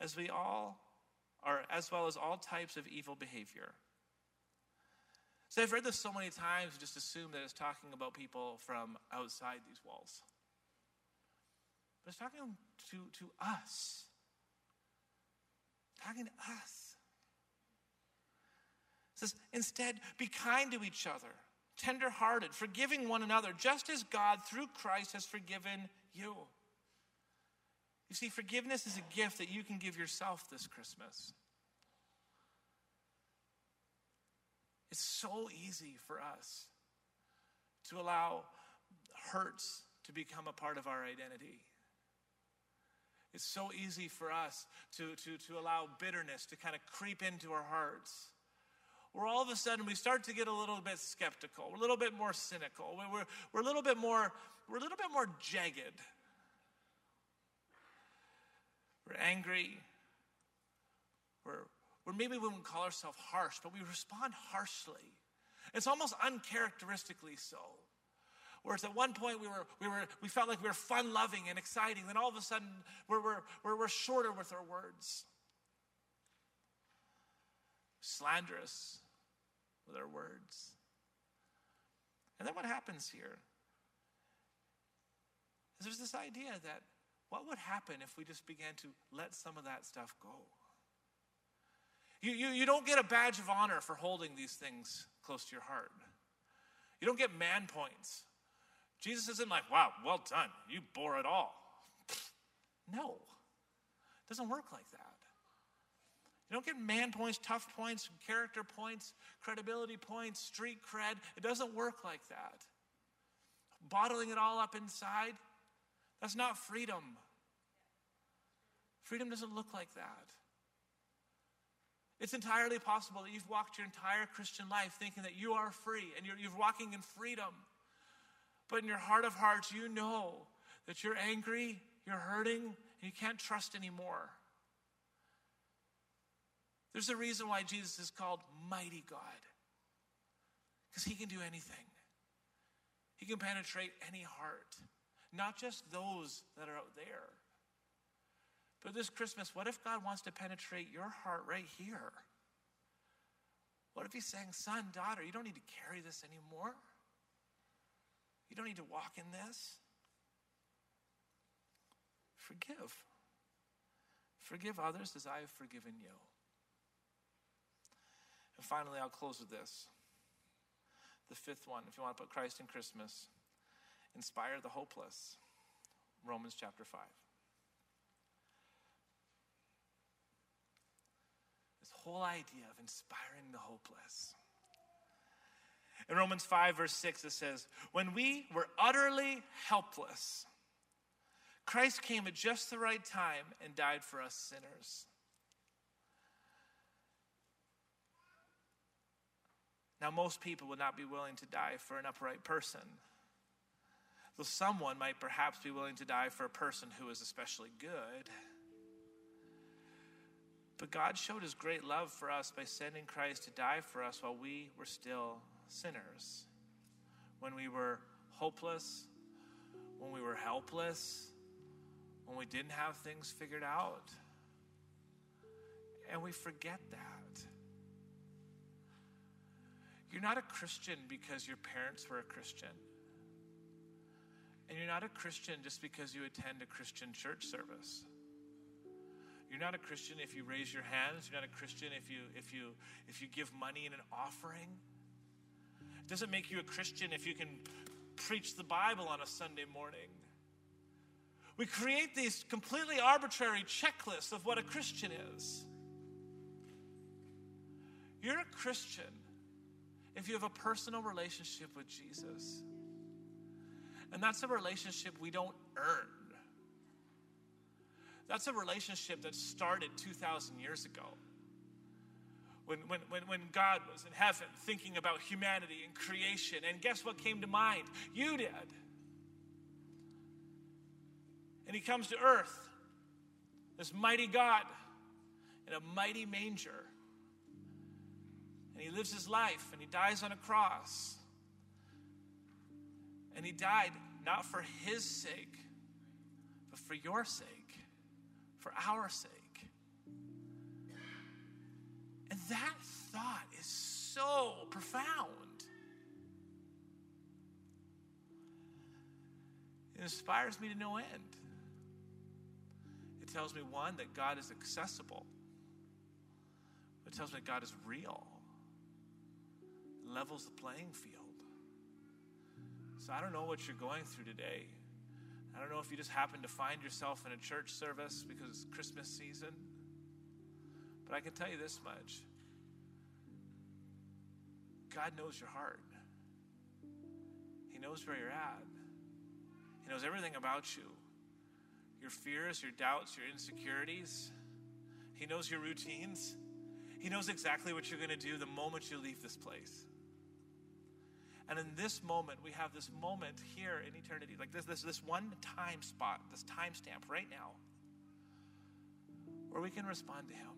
as 0.00 0.16
we 0.16 0.28
all 0.28 0.78
are, 1.42 1.62
as 1.70 1.90
well 1.90 2.06
as 2.06 2.16
all 2.16 2.36
types 2.36 2.76
of 2.76 2.86
evil 2.86 3.14
behavior. 3.14 3.72
So 5.48 5.62
I've 5.62 5.72
read 5.72 5.84
this 5.84 5.96
so 5.96 6.12
many 6.12 6.30
times, 6.30 6.78
just 6.78 6.96
assume 6.96 7.32
that 7.32 7.40
it's 7.42 7.52
talking 7.52 7.90
about 7.92 8.14
people 8.14 8.58
from 8.60 8.96
outside 9.12 9.58
these 9.66 9.80
walls. 9.84 10.22
But 12.04 12.10
it's 12.10 12.18
talking 12.18 12.56
to, 12.90 12.96
to 13.18 13.30
us. 13.40 14.04
Talking 16.04 16.24
to 16.24 16.30
us. 16.30 16.96
It 19.14 19.20
says, 19.20 19.34
instead, 19.52 19.96
be 20.16 20.26
kind 20.26 20.72
to 20.72 20.82
each 20.82 21.06
other, 21.06 21.34
tenderhearted, 21.76 22.54
forgiving 22.54 23.08
one 23.08 23.22
another, 23.22 23.50
just 23.58 23.90
as 23.90 24.02
God 24.04 24.38
through 24.46 24.66
Christ 24.74 25.12
has 25.12 25.26
forgiven 25.26 25.88
you. 26.14 26.36
You 28.08 28.16
see, 28.16 28.28
forgiveness 28.28 28.86
is 28.86 28.96
a 28.96 29.14
gift 29.14 29.38
that 29.38 29.50
you 29.50 29.62
can 29.62 29.78
give 29.78 29.98
yourself 29.98 30.48
this 30.50 30.66
Christmas. 30.66 31.32
It's 34.90 35.00
so 35.00 35.48
easy 35.66 35.96
for 36.06 36.20
us 36.20 36.66
to 37.90 38.00
allow 38.00 38.42
hurts 39.32 39.82
to 40.04 40.12
become 40.12 40.46
a 40.48 40.52
part 40.52 40.78
of 40.78 40.86
our 40.86 41.04
identity. 41.04 41.60
It's 43.32 43.44
so 43.44 43.70
easy 43.72 44.08
for 44.08 44.32
us 44.32 44.66
to, 44.96 45.14
to, 45.24 45.38
to 45.46 45.58
allow 45.58 45.88
bitterness 46.00 46.46
to 46.46 46.56
kind 46.56 46.74
of 46.74 46.80
creep 46.86 47.22
into 47.22 47.52
our 47.52 47.62
hearts. 47.62 48.28
Where 49.12 49.26
all 49.26 49.42
of 49.42 49.48
a 49.48 49.56
sudden 49.56 49.86
we 49.86 49.94
start 49.94 50.24
to 50.24 50.34
get 50.34 50.48
a 50.48 50.52
little 50.52 50.80
bit 50.80 50.98
skeptical, 50.98 51.72
a 51.76 51.80
little 51.80 51.96
bit 51.96 52.16
more 52.16 52.32
cynical, 52.32 52.96
we're, 53.12 53.24
we're 53.52 53.60
a 53.60 53.64
little 53.64 53.82
bit 53.82 53.96
more, 53.96 54.32
we're 54.68 54.78
a 54.78 54.80
little 54.80 54.96
bit 54.96 55.12
more 55.12 55.26
jagged. 55.40 55.98
We're 59.06 59.20
angry. 59.20 59.78
We're, 61.44 61.66
we're 62.06 62.12
maybe 62.12 62.32
we 62.32 62.38
wouldn't 62.38 62.64
call 62.64 62.84
ourselves 62.84 63.18
harsh, 63.18 63.56
but 63.62 63.72
we 63.72 63.80
respond 63.88 64.32
harshly. 64.52 64.94
It's 65.74 65.86
almost 65.86 66.14
uncharacteristically 66.24 67.36
so. 67.36 67.58
Whereas 68.62 68.84
at 68.84 68.94
one 68.94 69.14
point 69.14 69.40
we, 69.40 69.48
were, 69.48 69.66
we, 69.80 69.88
were, 69.88 70.02
we 70.20 70.28
felt 70.28 70.48
like 70.48 70.62
we 70.62 70.68
were 70.68 70.74
fun 70.74 71.12
loving 71.12 71.44
and 71.48 71.58
exciting, 71.58 72.02
then 72.06 72.16
all 72.16 72.28
of 72.28 72.36
a 72.36 72.42
sudden 72.42 72.68
we're, 73.08 73.22
we're, 73.22 73.40
we're, 73.64 73.78
we're 73.78 73.88
shorter 73.88 74.32
with 74.32 74.52
our 74.52 74.62
words, 74.62 75.24
slanderous 78.00 78.98
with 79.86 79.96
our 79.96 80.06
words. 80.06 80.72
And 82.38 82.46
then 82.46 82.54
what 82.54 82.66
happens 82.66 83.10
here 83.12 83.38
is 85.78 85.86
there's 85.86 85.98
this 85.98 86.14
idea 86.14 86.52
that 86.62 86.82
what 87.30 87.46
would 87.48 87.58
happen 87.58 87.96
if 88.02 88.18
we 88.18 88.24
just 88.24 88.46
began 88.46 88.74
to 88.82 88.88
let 89.16 89.34
some 89.34 89.56
of 89.56 89.64
that 89.64 89.86
stuff 89.86 90.14
go? 90.22 90.34
You, 92.22 92.32
you, 92.32 92.48
you 92.48 92.66
don't 92.66 92.84
get 92.84 92.98
a 92.98 93.04
badge 93.04 93.38
of 93.38 93.48
honor 93.48 93.80
for 93.80 93.94
holding 93.94 94.36
these 94.36 94.52
things 94.52 95.06
close 95.24 95.44
to 95.46 95.52
your 95.52 95.62
heart. 95.62 95.92
You 97.00 97.06
don't 97.06 97.18
get 97.18 97.36
man 97.38 97.66
points. 97.66 98.24
Jesus 99.00 99.28
isn't 99.28 99.48
like, 99.48 99.70
wow, 99.70 99.92
well 100.04 100.22
done. 100.28 100.48
You 100.68 100.80
bore 100.94 101.18
it 101.18 101.26
all. 101.26 101.54
No, 102.92 103.10
it 103.12 104.28
doesn't 104.28 104.48
work 104.48 104.72
like 104.72 104.90
that. 104.90 105.14
You 106.50 106.54
don't 106.54 106.66
get 106.66 106.76
man 106.76 107.12
points, 107.12 107.38
tough 107.40 107.68
points, 107.76 108.10
character 108.26 108.64
points, 108.64 109.12
credibility 109.40 109.96
points, 109.96 110.40
street 110.40 110.78
cred. 110.82 111.14
It 111.36 111.44
doesn't 111.44 111.72
work 111.72 112.02
like 112.02 112.26
that. 112.30 112.64
Bottling 113.88 114.30
it 114.30 114.38
all 114.38 114.58
up 114.58 114.74
inside, 114.74 115.34
that's 116.20 116.34
not 116.34 116.58
freedom. 116.58 117.16
Freedom 119.04 119.30
doesn't 119.30 119.54
look 119.54 119.72
like 119.72 119.94
that. 119.94 120.26
It's 122.20 122.34
entirely 122.34 122.78
possible 122.78 123.22
that 123.22 123.32
you've 123.32 123.48
walked 123.48 123.78
your 123.78 123.86
entire 123.86 124.26
Christian 124.34 124.68
life 124.68 124.96
thinking 124.98 125.22
that 125.22 125.36
you 125.38 125.52
are 125.52 125.70
free 125.70 126.12
and 126.16 126.26
you're, 126.26 126.36
you're 126.36 126.58
walking 126.58 126.92
in 126.92 127.00
freedom. 127.00 127.54
But 128.70 128.82
in 128.82 128.88
your 128.88 128.98
heart 128.98 129.24
of 129.24 129.34
hearts, 129.34 129.72
you 129.72 129.88
know 129.88 130.46
that 130.86 131.02
you're 131.02 131.16
angry, 131.16 131.82
you're 132.06 132.16
hurting, 132.16 132.62
and 132.62 133.02
you 133.02 133.12
can't 133.12 133.38
trust 133.38 133.74
anymore. 133.74 134.30
There's 136.92 137.08
a 137.08 137.16
reason 137.16 137.48
why 137.48 137.62
Jesus 137.62 137.98
is 137.98 138.10
called 138.10 138.40
Mighty 138.70 139.04
God, 139.08 139.18
because 140.90 141.04
he 141.04 141.14
can 141.14 141.28
do 141.28 141.40
anything. 141.40 141.86
He 143.16 143.26
can 143.26 143.38
penetrate 143.38 143.92
any 144.08 144.22
heart, 144.22 144.76
not 145.36 145.58
just 145.58 145.90
those 145.92 146.42
that 146.56 146.68
are 146.68 146.76
out 146.76 146.94
there. 146.96 147.28
But 148.82 148.94
this 148.94 149.10
Christmas, 149.10 149.54
what 149.54 149.66
if 149.66 149.82
God 149.84 150.04
wants 150.04 150.22
to 150.22 150.32
penetrate 150.32 150.88
your 150.92 151.08
heart 151.22 151.42
right 151.46 151.66
here? 151.76 152.12
What 153.94 154.06
if 154.06 154.12
He's 154.12 154.26
saying, 154.26 154.52
son, 154.52 154.84
daughter, 154.94 155.22
you 155.22 155.32
don't 155.32 155.44
need 155.44 155.56
to 155.56 155.74
carry 155.86 156.00
this 156.00 156.24
anymore? 156.24 156.74
You 158.50 158.56
don't 158.56 158.66
need 158.66 158.76
to 158.76 158.90
walk 158.90 159.12
in 159.16 159.30
this? 159.30 159.76
Forgive. 162.36 162.92
Forgive 164.40 164.80
others 164.80 165.12
as 165.14 165.26
I 165.26 165.40
have 165.40 165.50
forgiven 165.50 165.92
you. 166.02 166.10
And 168.58 168.66
finally, 168.66 168.98
I'll 169.00 169.08
close 169.08 169.38
with 169.38 169.50
this. 169.50 169.86
The 171.28 171.36
fifth 171.36 171.68
one, 171.68 171.84
if 171.86 171.96
you 171.96 172.02
want 172.02 172.16
to 172.16 172.22
put 172.22 172.28
Christ 172.28 172.58
in 172.58 172.66
Christmas, 172.66 173.26
inspire 174.16 174.58
the 174.60 174.68
hopeless. 174.68 175.36
Romans 176.26 176.56
chapter 176.58 176.84
5. 176.84 177.00
This 181.80 181.92
whole 181.94 182.22
idea 182.22 182.66
of 182.68 182.80
inspiring 182.80 183.52
the 183.52 183.58
hopeless. 183.58 184.34
In 186.10 186.16
Romans 186.16 186.44
5, 186.44 186.76
verse 186.76 186.92
6, 186.92 187.24
it 187.24 187.32
says, 187.32 187.68
When 187.92 188.14
we 188.14 188.46
were 188.52 188.66
utterly 188.76 189.42
helpless, 189.68 190.44
Christ 191.64 192.02
came 192.02 192.26
at 192.26 192.34
just 192.34 192.68
the 192.68 192.78
right 192.78 193.04
time 193.04 193.44
and 193.64 193.76
died 193.76 194.02
for 194.02 194.20
us 194.20 194.34
sinners. 194.34 195.06
Now, 200.00 200.10
most 200.10 200.40
people 200.40 200.66
would 200.68 200.80
not 200.80 200.96
be 200.96 201.04
willing 201.04 201.36
to 201.36 201.46
die 201.46 201.74
for 201.78 201.96
an 201.96 202.06
upright 202.06 202.42
person. 202.42 202.80
Though 204.36 204.44
someone 204.44 204.98
might 204.98 205.20
perhaps 205.20 205.58
be 205.62 205.70
willing 205.70 205.94
to 205.96 206.04
die 206.04 206.30
for 206.30 206.44
a 206.44 206.50
person 206.50 206.88
who 206.98 207.08
is 207.10 207.20
especially 207.20 207.68
good. 207.78 208.30
But 210.78 210.90
God 210.90 211.18
showed 211.18 211.42
his 211.42 211.54
great 211.54 211.84
love 211.84 212.10
for 212.10 212.30
us 212.30 212.50
by 212.50 212.64
sending 212.64 213.04
Christ 213.04 213.44
to 213.44 213.50
die 213.50 213.80
for 213.84 214.02
us 214.02 214.22
while 214.22 214.34
we 214.34 214.70
were 214.78 214.86
still 214.86 215.36
sinners. 215.70 216.44
When 217.40 217.54
we 217.54 217.68
were 217.68 217.98
hopeless, 218.30 219.06
when 219.98 220.12
we 220.12 220.20
were 220.20 220.34
helpless, 220.34 221.28
when 222.26 222.36
we 222.36 222.46
didn't 222.46 222.72
have 222.72 222.96
things 222.96 223.32
figured 223.38 223.62
out. 223.62 224.10
And 226.12 226.22
we 226.22 226.32
forget 226.32 226.80
that. 226.90 227.40
You're 230.10 230.22
not 230.22 230.38
a 230.38 230.42
Christian 230.42 230.96
because 231.08 231.46
your 231.46 231.56
parents 231.56 232.08
were 232.10 232.18
a 232.18 232.22
Christian. 232.22 232.74
And 234.68 234.78
you're 234.78 234.88
not 234.88 235.02
a 235.02 235.08
Christian 235.08 235.54
just 235.62 235.80
because 235.82 236.14
you 236.14 236.22
attend 236.24 236.62
a 236.62 236.66
Christian 236.66 237.12
church 237.12 237.46
service. 237.46 238.04
You're 239.50 239.60
not 239.60 239.74
a 239.74 239.78
Christian 239.78 240.16
if 240.22 240.34
you 240.34 240.44
raise 240.44 240.72
your 240.72 240.84
hands. 240.84 241.28
You're 241.28 241.40
not 241.40 241.48
a 241.48 241.52
Christian 241.52 241.88
if 241.96 242.08
you 242.08 242.18
if 242.36 242.54
you 242.54 242.70
if 243.08 243.20
you 243.20 243.26
give 243.34 243.50
money 243.58 243.86
in 243.86 243.92
an 243.92 244.00
offering. 244.12 244.68
Doesn't 246.10 246.32
make 246.32 246.50
you 246.50 246.58
a 246.58 246.64
Christian 246.64 247.12
if 247.12 247.24
you 247.24 247.34
can 247.34 247.46
preach 248.16 248.56
the 248.56 248.64
Bible 248.64 249.06
on 249.06 249.20
a 249.20 249.26
Sunday 249.26 249.62
morning. 249.72 250.10
We 251.56 251.66
create 251.66 252.16
these 252.16 252.44
completely 252.50 252.98
arbitrary 252.98 253.62
checklists 253.62 254.32
of 254.32 254.44
what 254.44 254.58
a 254.58 254.62
Christian 254.64 255.12
is. 255.36 255.64
You're 258.20 258.40
a 258.40 258.56
Christian 258.56 259.04
if 260.16 260.26
you 260.26 260.34
have 260.34 260.42
a 260.42 260.50
personal 260.50 261.00
relationship 261.00 261.68
with 261.76 261.86
Jesus. 261.86 262.64
And 264.12 264.20
that's 264.20 264.42
a 264.42 264.48
relationship 264.48 265.14
we 265.20 265.30
don't 265.30 265.54
earn. 265.76 266.08
That's 268.28 268.48
a 268.48 268.52
relationship 268.52 269.22
that 269.22 269.36
started 269.36 269.90
2,000 269.96 270.58
years 270.58 270.86
ago. 270.86 271.14
When, 272.70 273.00
when, 273.08 273.22
when, 273.26 273.40
God 273.50 273.80
was 273.92 274.04
in 274.04 274.12
heaven 274.12 274.46
thinking 274.60 274.96
about 274.96 275.20
humanity 275.20 275.78
and 275.84 275.92
creation, 275.92 276.58
and 276.68 276.80
guess 276.80 277.04
what 277.04 277.18
came 277.18 277.40
to 277.40 277.48
mind? 277.48 277.82
You 278.14 278.36
did. 278.36 278.46
And 281.66 281.74
He 281.74 281.80
comes 281.80 282.06
to 282.08 282.16
earth, 282.24 282.56
this 283.76 283.92
mighty 283.92 284.28
God, 284.28 284.62
in 285.66 285.72
a 285.72 285.80
mighty 285.96 286.26
manger. 286.26 286.84
And 288.74 288.80
He 288.80 288.90
lives 288.90 289.12
His 289.12 289.28
life, 289.28 289.66
and 289.72 289.80
He 289.80 289.88
dies 289.88 290.22
on 290.22 290.30
a 290.30 290.36
cross. 290.36 291.16
And 293.34 293.44
He 293.44 293.50
died 293.50 293.90
not 294.24 294.44
for 294.44 294.64
His 294.84 295.02
sake, 295.02 295.56
but 296.70 296.78
for 296.78 296.94
your 296.94 297.24
sake 297.24 297.60
for 298.60 298.72
our 298.86 299.08
sake. 299.08 299.39
That 302.50 302.74
thought 303.12 303.46
is 303.58 303.66
so 303.66 304.52
profound. 304.70 305.28
It 309.96 310.02
inspires 310.02 310.60
me 310.60 310.68
to 310.68 310.78
no 310.78 310.96
end. 310.96 311.36
It 313.22 313.28
tells 313.32 313.54
me, 313.54 313.60
one, 313.62 313.96
that 313.96 314.14
God 314.14 314.38
is 314.38 314.50
accessible, 314.50 315.24
it 317.06 317.16
tells 317.16 317.32
me 317.32 317.40
that 317.40 317.46
God 317.46 317.62
is 317.62 317.72
real, 317.86 318.26
it 320.04 320.12
levels 320.12 320.44
the 320.44 320.50
playing 320.52 320.92
field. 320.92 321.16
So 322.98 323.12
I 323.12 323.20
don't 323.20 323.32
know 323.32 323.44
what 323.44 323.66
you're 323.66 323.76
going 323.76 324.04
through 324.04 324.24
today. 324.24 324.66
I 325.56 325.60
don't 325.60 325.70
know 325.70 325.80
if 325.80 325.90
you 325.90 325.96
just 325.96 326.10
happen 326.10 326.42
to 326.42 326.48
find 326.48 326.82
yourself 326.82 327.24
in 327.26 327.32
a 327.32 327.36
church 327.36 327.72
service 327.72 328.24
because 328.26 328.48
it's 328.48 328.66
Christmas 328.72 329.08
season, 329.08 329.50
but 331.06 331.14
I 331.16 331.20
can 331.20 331.32
tell 331.32 331.48
you 331.48 331.58
this 331.58 331.80
much 331.84 332.22
God 334.94 335.12
knows 335.16 335.38
your 335.38 335.48
heart, 335.48 335.80
He 337.72 337.78
knows 337.78 338.06
where 338.06 338.16
you're 338.16 338.30
at, 338.30 338.64
He 339.84 339.90
knows 339.92 340.04
everything 340.04 340.36
about 340.36 340.76
you. 340.76 340.82
your 342.00 342.10
fears, 342.10 342.62
your 342.62 342.72
doubts, 342.72 343.16
your 343.16 343.26
insecurities. 343.30 344.32
He 345.14 345.26
knows 345.26 345.50
your 345.50 345.60
routines. 345.60 346.34
He 346.98 347.10
knows 347.10 347.28
exactly 347.28 347.72
what 347.72 347.90
you're 347.90 347.98
going 347.98 348.10
to 348.10 348.16
do 348.16 348.38
the 348.38 348.46
moment 348.46 348.90
you 348.90 348.98
leave 348.98 349.22
this 349.22 349.36
place. 349.36 349.84
And 351.48 351.58
in 351.58 351.66
this 351.76 352.02
moment, 352.02 352.38
we 352.44 352.52
have 352.52 352.72
this 352.72 352.88
moment 353.02 353.34
here 353.54 353.82
in 353.86 353.94
eternity, 353.96 354.36
like 354.38 354.52
this, 354.52 354.64
this, 354.64 354.82
this 354.82 355.02
one 355.04 355.32
time 355.42 355.82
spot, 355.82 356.20
this 356.30 356.42
time 356.44 356.74
stamp 356.74 357.04
right 357.08 357.26
now, 357.30 357.50
where 359.50 359.60
we 359.60 359.68
can 359.68 359.84
respond 359.84 360.28
to 360.28 360.34
Him. 360.34 360.52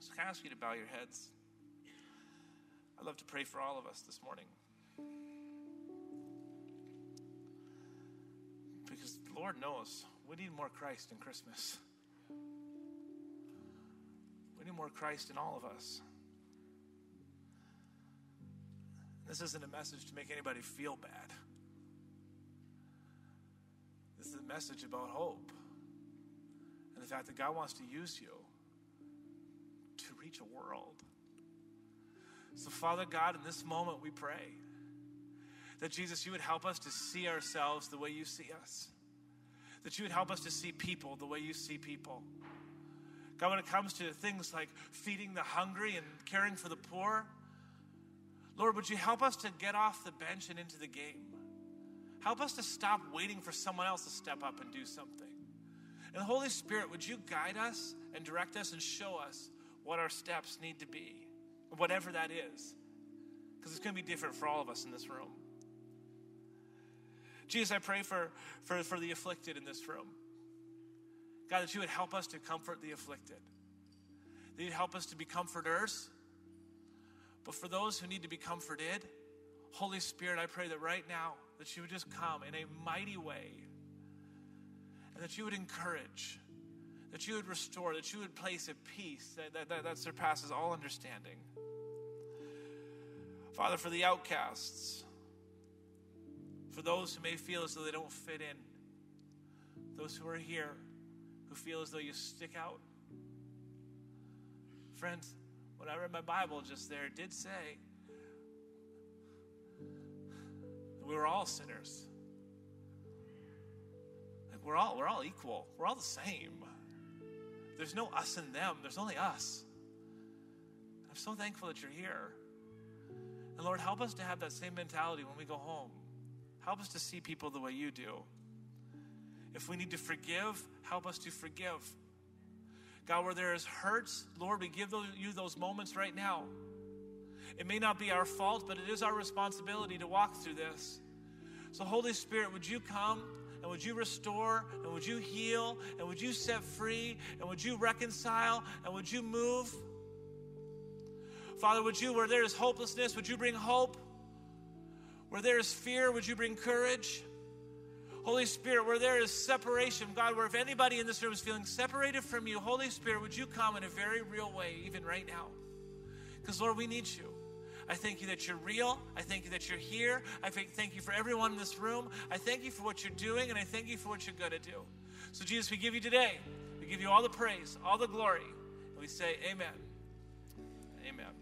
So 0.00 0.12
I 0.18 0.22
ask 0.28 0.42
you 0.42 0.50
to 0.50 0.56
bow 0.56 0.72
your 0.72 0.86
heads? 0.86 1.30
I'd 2.98 3.06
love 3.06 3.16
to 3.16 3.24
pray 3.24 3.44
for 3.44 3.60
all 3.60 3.78
of 3.78 3.86
us 3.86 4.02
this 4.02 4.20
morning. 4.22 4.44
Because 8.88 9.14
the 9.14 9.40
Lord 9.40 9.60
knows 9.60 10.04
we 10.28 10.36
need 10.36 10.54
more 10.56 10.68
Christ 10.68 11.12
in 11.12 11.18
Christmas. 11.18 11.78
We 14.58 14.64
need 14.64 14.76
more 14.76 14.88
Christ 14.88 15.30
in 15.30 15.38
all 15.38 15.60
of 15.62 15.64
us. 15.70 16.00
This 19.26 19.40
isn't 19.40 19.64
a 19.64 19.68
message 19.68 20.04
to 20.06 20.14
make 20.14 20.30
anybody 20.30 20.60
feel 20.60 20.96
bad. 20.96 21.32
This 24.18 24.28
is 24.28 24.34
a 24.34 24.42
message 24.42 24.84
about 24.84 25.08
hope 25.08 25.50
and 26.94 27.02
the 27.02 27.08
fact 27.08 27.26
that 27.26 27.36
God 27.36 27.56
wants 27.56 27.72
to 27.74 27.82
use 27.84 28.20
you 28.20 28.28
to 29.96 30.14
reach 30.22 30.38
a 30.38 30.44
world. 30.44 31.01
So, 32.56 32.70
Father 32.70 33.04
God, 33.08 33.36
in 33.36 33.42
this 33.44 33.64
moment 33.64 34.02
we 34.02 34.10
pray 34.10 34.54
that 35.80 35.90
Jesus, 35.90 36.24
you 36.24 36.32
would 36.32 36.40
help 36.40 36.64
us 36.64 36.78
to 36.80 36.90
see 36.90 37.26
ourselves 37.26 37.88
the 37.88 37.98
way 37.98 38.10
you 38.10 38.24
see 38.24 38.50
us, 38.62 38.88
that 39.84 39.98
you 39.98 40.04
would 40.04 40.12
help 40.12 40.30
us 40.30 40.40
to 40.40 40.50
see 40.50 40.70
people 40.70 41.16
the 41.16 41.26
way 41.26 41.38
you 41.38 41.52
see 41.54 41.78
people. 41.78 42.22
God, 43.38 43.50
when 43.50 43.58
it 43.58 43.66
comes 43.66 43.92
to 43.94 44.12
things 44.12 44.54
like 44.54 44.68
feeding 44.92 45.34
the 45.34 45.42
hungry 45.42 45.96
and 45.96 46.06
caring 46.24 46.54
for 46.54 46.68
the 46.68 46.76
poor, 46.76 47.24
Lord, 48.56 48.76
would 48.76 48.88
you 48.88 48.96
help 48.96 49.22
us 49.22 49.34
to 49.36 49.48
get 49.58 49.74
off 49.74 50.04
the 50.04 50.12
bench 50.12 50.50
and 50.50 50.58
into 50.58 50.78
the 50.78 50.86
game? 50.86 51.32
Help 52.20 52.40
us 52.40 52.52
to 52.52 52.62
stop 52.62 53.00
waiting 53.12 53.40
for 53.40 53.50
someone 53.50 53.86
else 53.86 54.04
to 54.04 54.10
step 54.10 54.44
up 54.44 54.60
and 54.60 54.70
do 54.72 54.86
something. 54.86 55.26
And 56.14 56.22
Holy 56.22 56.50
Spirit, 56.50 56.90
would 56.90 57.06
you 57.06 57.16
guide 57.28 57.56
us 57.56 57.94
and 58.14 58.22
direct 58.22 58.56
us 58.56 58.72
and 58.72 58.80
show 58.80 59.16
us 59.16 59.48
what 59.84 59.98
our 59.98 60.08
steps 60.08 60.58
need 60.62 60.78
to 60.78 60.86
be, 60.86 61.21
whatever 61.78 62.12
that 62.12 62.30
is? 62.30 62.74
Because 63.58 63.72
it's 63.72 63.84
going 63.84 63.94
to 63.94 64.02
be 64.02 64.08
different 64.08 64.34
for 64.34 64.46
all 64.46 64.60
of 64.60 64.68
us 64.68 64.84
in 64.84 64.90
this 64.90 65.08
room. 65.08 65.28
Jesus, 67.48 67.70
I 67.70 67.78
pray 67.78 68.02
for, 68.02 68.30
for, 68.62 68.82
for 68.82 68.98
the 68.98 69.10
afflicted 69.10 69.56
in 69.56 69.64
this 69.64 69.86
room. 69.86 70.06
God, 71.50 71.62
that 71.62 71.74
you 71.74 71.80
would 71.80 71.90
help 71.90 72.14
us 72.14 72.26
to 72.28 72.38
comfort 72.38 72.80
the 72.80 72.92
afflicted. 72.92 73.36
That 74.56 74.62
you'd 74.62 74.72
help 74.72 74.94
us 74.94 75.06
to 75.06 75.16
be 75.16 75.26
comforters. 75.26 76.08
But 77.44 77.54
for 77.54 77.68
those 77.68 77.98
who 77.98 78.06
need 78.06 78.22
to 78.22 78.28
be 78.28 78.38
comforted, 78.38 79.06
Holy 79.72 80.00
Spirit, 80.00 80.38
I 80.38 80.46
pray 80.46 80.68
that 80.68 80.80
right 80.80 81.04
now 81.08 81.34
that 81.58 81.76
you 81.76 81.82
would 81.82 81.90
just 81.90 82.10
come 82.10 82.42
in 82.42 82.54
a 82.54 82.64
mighty 82.84 83.16
way 83.16 83.50
and 85.14 85.22
that 85.22 85.36
you 85.36 85.44
would 85.44 85.54
encourage, 85.54 86.40
that 87.10 87.26
you 87.26 87.34
would 87.34 87.46
restore, 87.46 87.94
that 87.94 88.12
you 88.12 88.20
would 88.20 88.34
place 88.34 88.68
a 88.68 88.74
peace 88.96 89.34
that, 89.36 89.52
that, 89.52 89.68
that, 89.68 89.84
that 89.84 89.98
surpasses 89.98 90.50
all 90.50 90.72
understanding. 90.72 91.36
Father, 93.52 93.76
for 93.76 93.90
the 93.90 94.04
outcasts, 94.04 95.04
for 96.70 96.82
those 96.82 97.14
who 97.14 97.22
may 97.22 97.36
feel 97.36 97.64
as 97.64 97.74
though 97.74 97.84
they 97.84 97.90
don't 97.90 98.10
fit 98.10 98.40
in, 98.40 98.56
those 99.96 100.16
who 100.16 100.26
are 100.28 100.36
here 100.36 100.76
who 101.48 101.54
feel 101.54 101.82
as 101.82 101.90
though 101.90 101.98
you 101.98 102.14
stick 102.14 102.52
out. 102.56 102.80
Friends, 104.94 105.34
when 105.76 105.88
I 105.88 105.96
read 105.96 106.10
my 106.10 106.22
Bible 106.22 106.62
just 106.62 106.88
there, 106.88 107.04
it 107.04 107.14
did 107.14 107.32
say 107.32 107.78
we 111.04 111.14
were 111.14 111.26
all 111.26 111.44
sinners. 111.44 112.06
Like 114.50 114.64
we're 114.64 114.76
all 114.76 114.96
we're 114.96 115.08
all 115.08 115.24
equal. 115.24 115.66
We're 115.76 115.86
all 115.86 115.94
the 115.94 116.00
same. 116.00 116.64
There's 117.76 117.94
no 117.94 118.06
us 118.16 118.38
and 118.38 118.54
them. 118.54 118.76
There's 118.80 118.98
only 118.98 119.16
us. 119.16 119.64
I'm 121.10 121.16
so 121.16 121.34
thankful 121.34 121.68
that 121.68 121.82
you're 121.82 121.90
here. 121.90 122.32
And 123.62 123.68
Lord, 123.68 123.80
help 123.80 124.00
us 124.00 124.12
to 124.14 124.24
have 124.24 124.40
that 124.40 124.50
same 124.50 124.74
mentality 124.74 125.22
when 125.22 125.38
we 125.38 125.44
go 125.44 125.54
home. 125.54 125.88
Help 126.64 126.80
us 126.80 126.88
to 126.88 126.98
see 126.98 127.20
people 127.20 127.48
the 127.48 127.60
way 127.60 127.70
you 127.70 127.92
do. 127.92 128.24
If 129.54 129.68
we 129.68 129.76
need 129.76 129.92
to 129.92 129.98
forgive, 129.98 130.60
help 130.82 131.06
us 131.06 131.16
to 131.18 131.30
forgive. 131.30 131.88
God, 133.06 133.24
where 133.24 133.34
there 133.34 133.54
is 133.54 133.64
hurts, 133.64 134.24
Lord, 134.40 134.60
we 134.60 134.66
give 134.66 134.92
you 135.16 135.30
those 135.32 135.56
moments 135.56 135.94
right 135.94 136.12
now. 136.12 136.42
It 137.56 137.68
may 137.68 137.78
not 137.78 138.00
be 138.00 138.10
our 138.10 138.24
fault, 138.24 138.64
but 138.66 138.78
it 138.78 138.90
is 138.92 139.00
our 139.00 139.14
responsibility 139.14 139.96
to 139.98 140.08
walk 140.08 140.34
through 140.34 140.54
this. 140.54 140.98
So, 141.70 141.84
Holy 141.84 142.14
Spirit, 142.14 142.52
would 142.52 142.68
you 142.68 142.80
come 142.80 143.22
and 143.60 143.70
would 143.70 143.84
you 143.84 143.94
restore 143.94 144.64
and 144.82 144.92
would 144.92 145.06
you 145.06 145.18
heal 145.18 145.78
and 146.00 146.08
would 146.08 146.20
you 146.20 146.32
set 146.32 146.64
free 146.64 147.16
and 147.38 147.48
would 147.48 147.62
you 147.62 147.76
reconcile 147.76 148.64
and 148.84 148.92
would 148.92 149.12
you 149.12 149.22
move? 149.22 149.72
Father, 151.62 151.80
would 151.80 152.00
you, 152.00 152.12
where 152.12 152.26
there 152.26 152.42
is 152.42 152.52
hopelessness, 152.52 153.14
would 153.14 153.28
you 153.28 153.36
bring 153.36 153.54
hope? 153.54 153.96
Where 155.28 155.40
there 155.40 155.60
is 155.60 155.72
fear, 155.72 156.10
would 156.10 156.26
you 156.26 156.34
bring 156.34 156.56
courage? 156.56 157.22
Holy 158.24 158.46
Spirit, 158.46 158.84
where 158.84 158.98
there 158.98 159.22
is 159.22 159.30
separation, 159.30 160.08
God, 160.16 160.36
where 160.36 160.44
if 160.44 160.56
anybody 160.56 160.98
in 160.98 161.06
this 161.06 161.22
room 161.22 161.32
is 161.32 161.38
feeling 161.38 161.64
separated 161.64 162.24
from 162.24 162.48
you, 162.48 162.58
Holy 162.58 162.90
Spirit, 162.90 163.22
would 163.22 163.36
you 163.36 163.46
come 163.46 163.76
in 163.76 163.84
a 163.84 163.88
very 163.88 164.22
real 164.22 164.50
way, 164.50 164.74
even 164.84 165.04
right 165.04 165.24
now? 165.24 165.46
Because, 166.40 166.60
Lord, 166.60 166.76
we 166.76 166.88
need 166.88 167.06
you. 167.06 167.32
I 167.88 167.94
thank 167.94 168.20
you 168.20 168.26
that 168.26 168.48
you're 168.48 168.56
real. 168.56 168.98
I 169.16 169.22
thank 169.22 169.44
you 169.44 169.50
that 169.50 169.70
you're 169.70 169.78
here. 169.78 170.24
I 170.42 170.50
thank 170.50 170.96
you 170.96 171.00
for 171.00 171.12
everyone 171.12 171.52
in 171.52 171.58
this 171.58 171.78
room. 171.78 172.10
I 172.32 172.38
thank 172.38 172.64
you 172.64 172.72
for 172.72 172.82
what 172.82 173.04
you're 173.04 173.14
doing, 173.14 173.50
and 173.50 173.58
I 173.58 173.62
thank 173.62 173.86
you 173.86 173.98
for 173.98 174.08
what 174.08 174.26
you're 174.26 174.34
going 174.36 174.50
to 174.50 174.58
do. 174.58 174.82
So, 175.30 175.44
Jesus, 175.44 175.70
we 175.70 175.76
give 175.76 175.94
you 175.94 176.00
today, 176.00 176.38
we 176.80 176.86
give 176.86 177.00
you 177.00 177.08
all 177.08 177.22
the 177.22 177.28
praise, 177.28 177.78
all 177.86 177.98
the 177.98 178.08
glory. 178.08 178.42
And 178.90 178.98
we 178.98 179.06
say, 179.06 179.36
Amen. 179.48 179.68
Amen. 181.06 181.41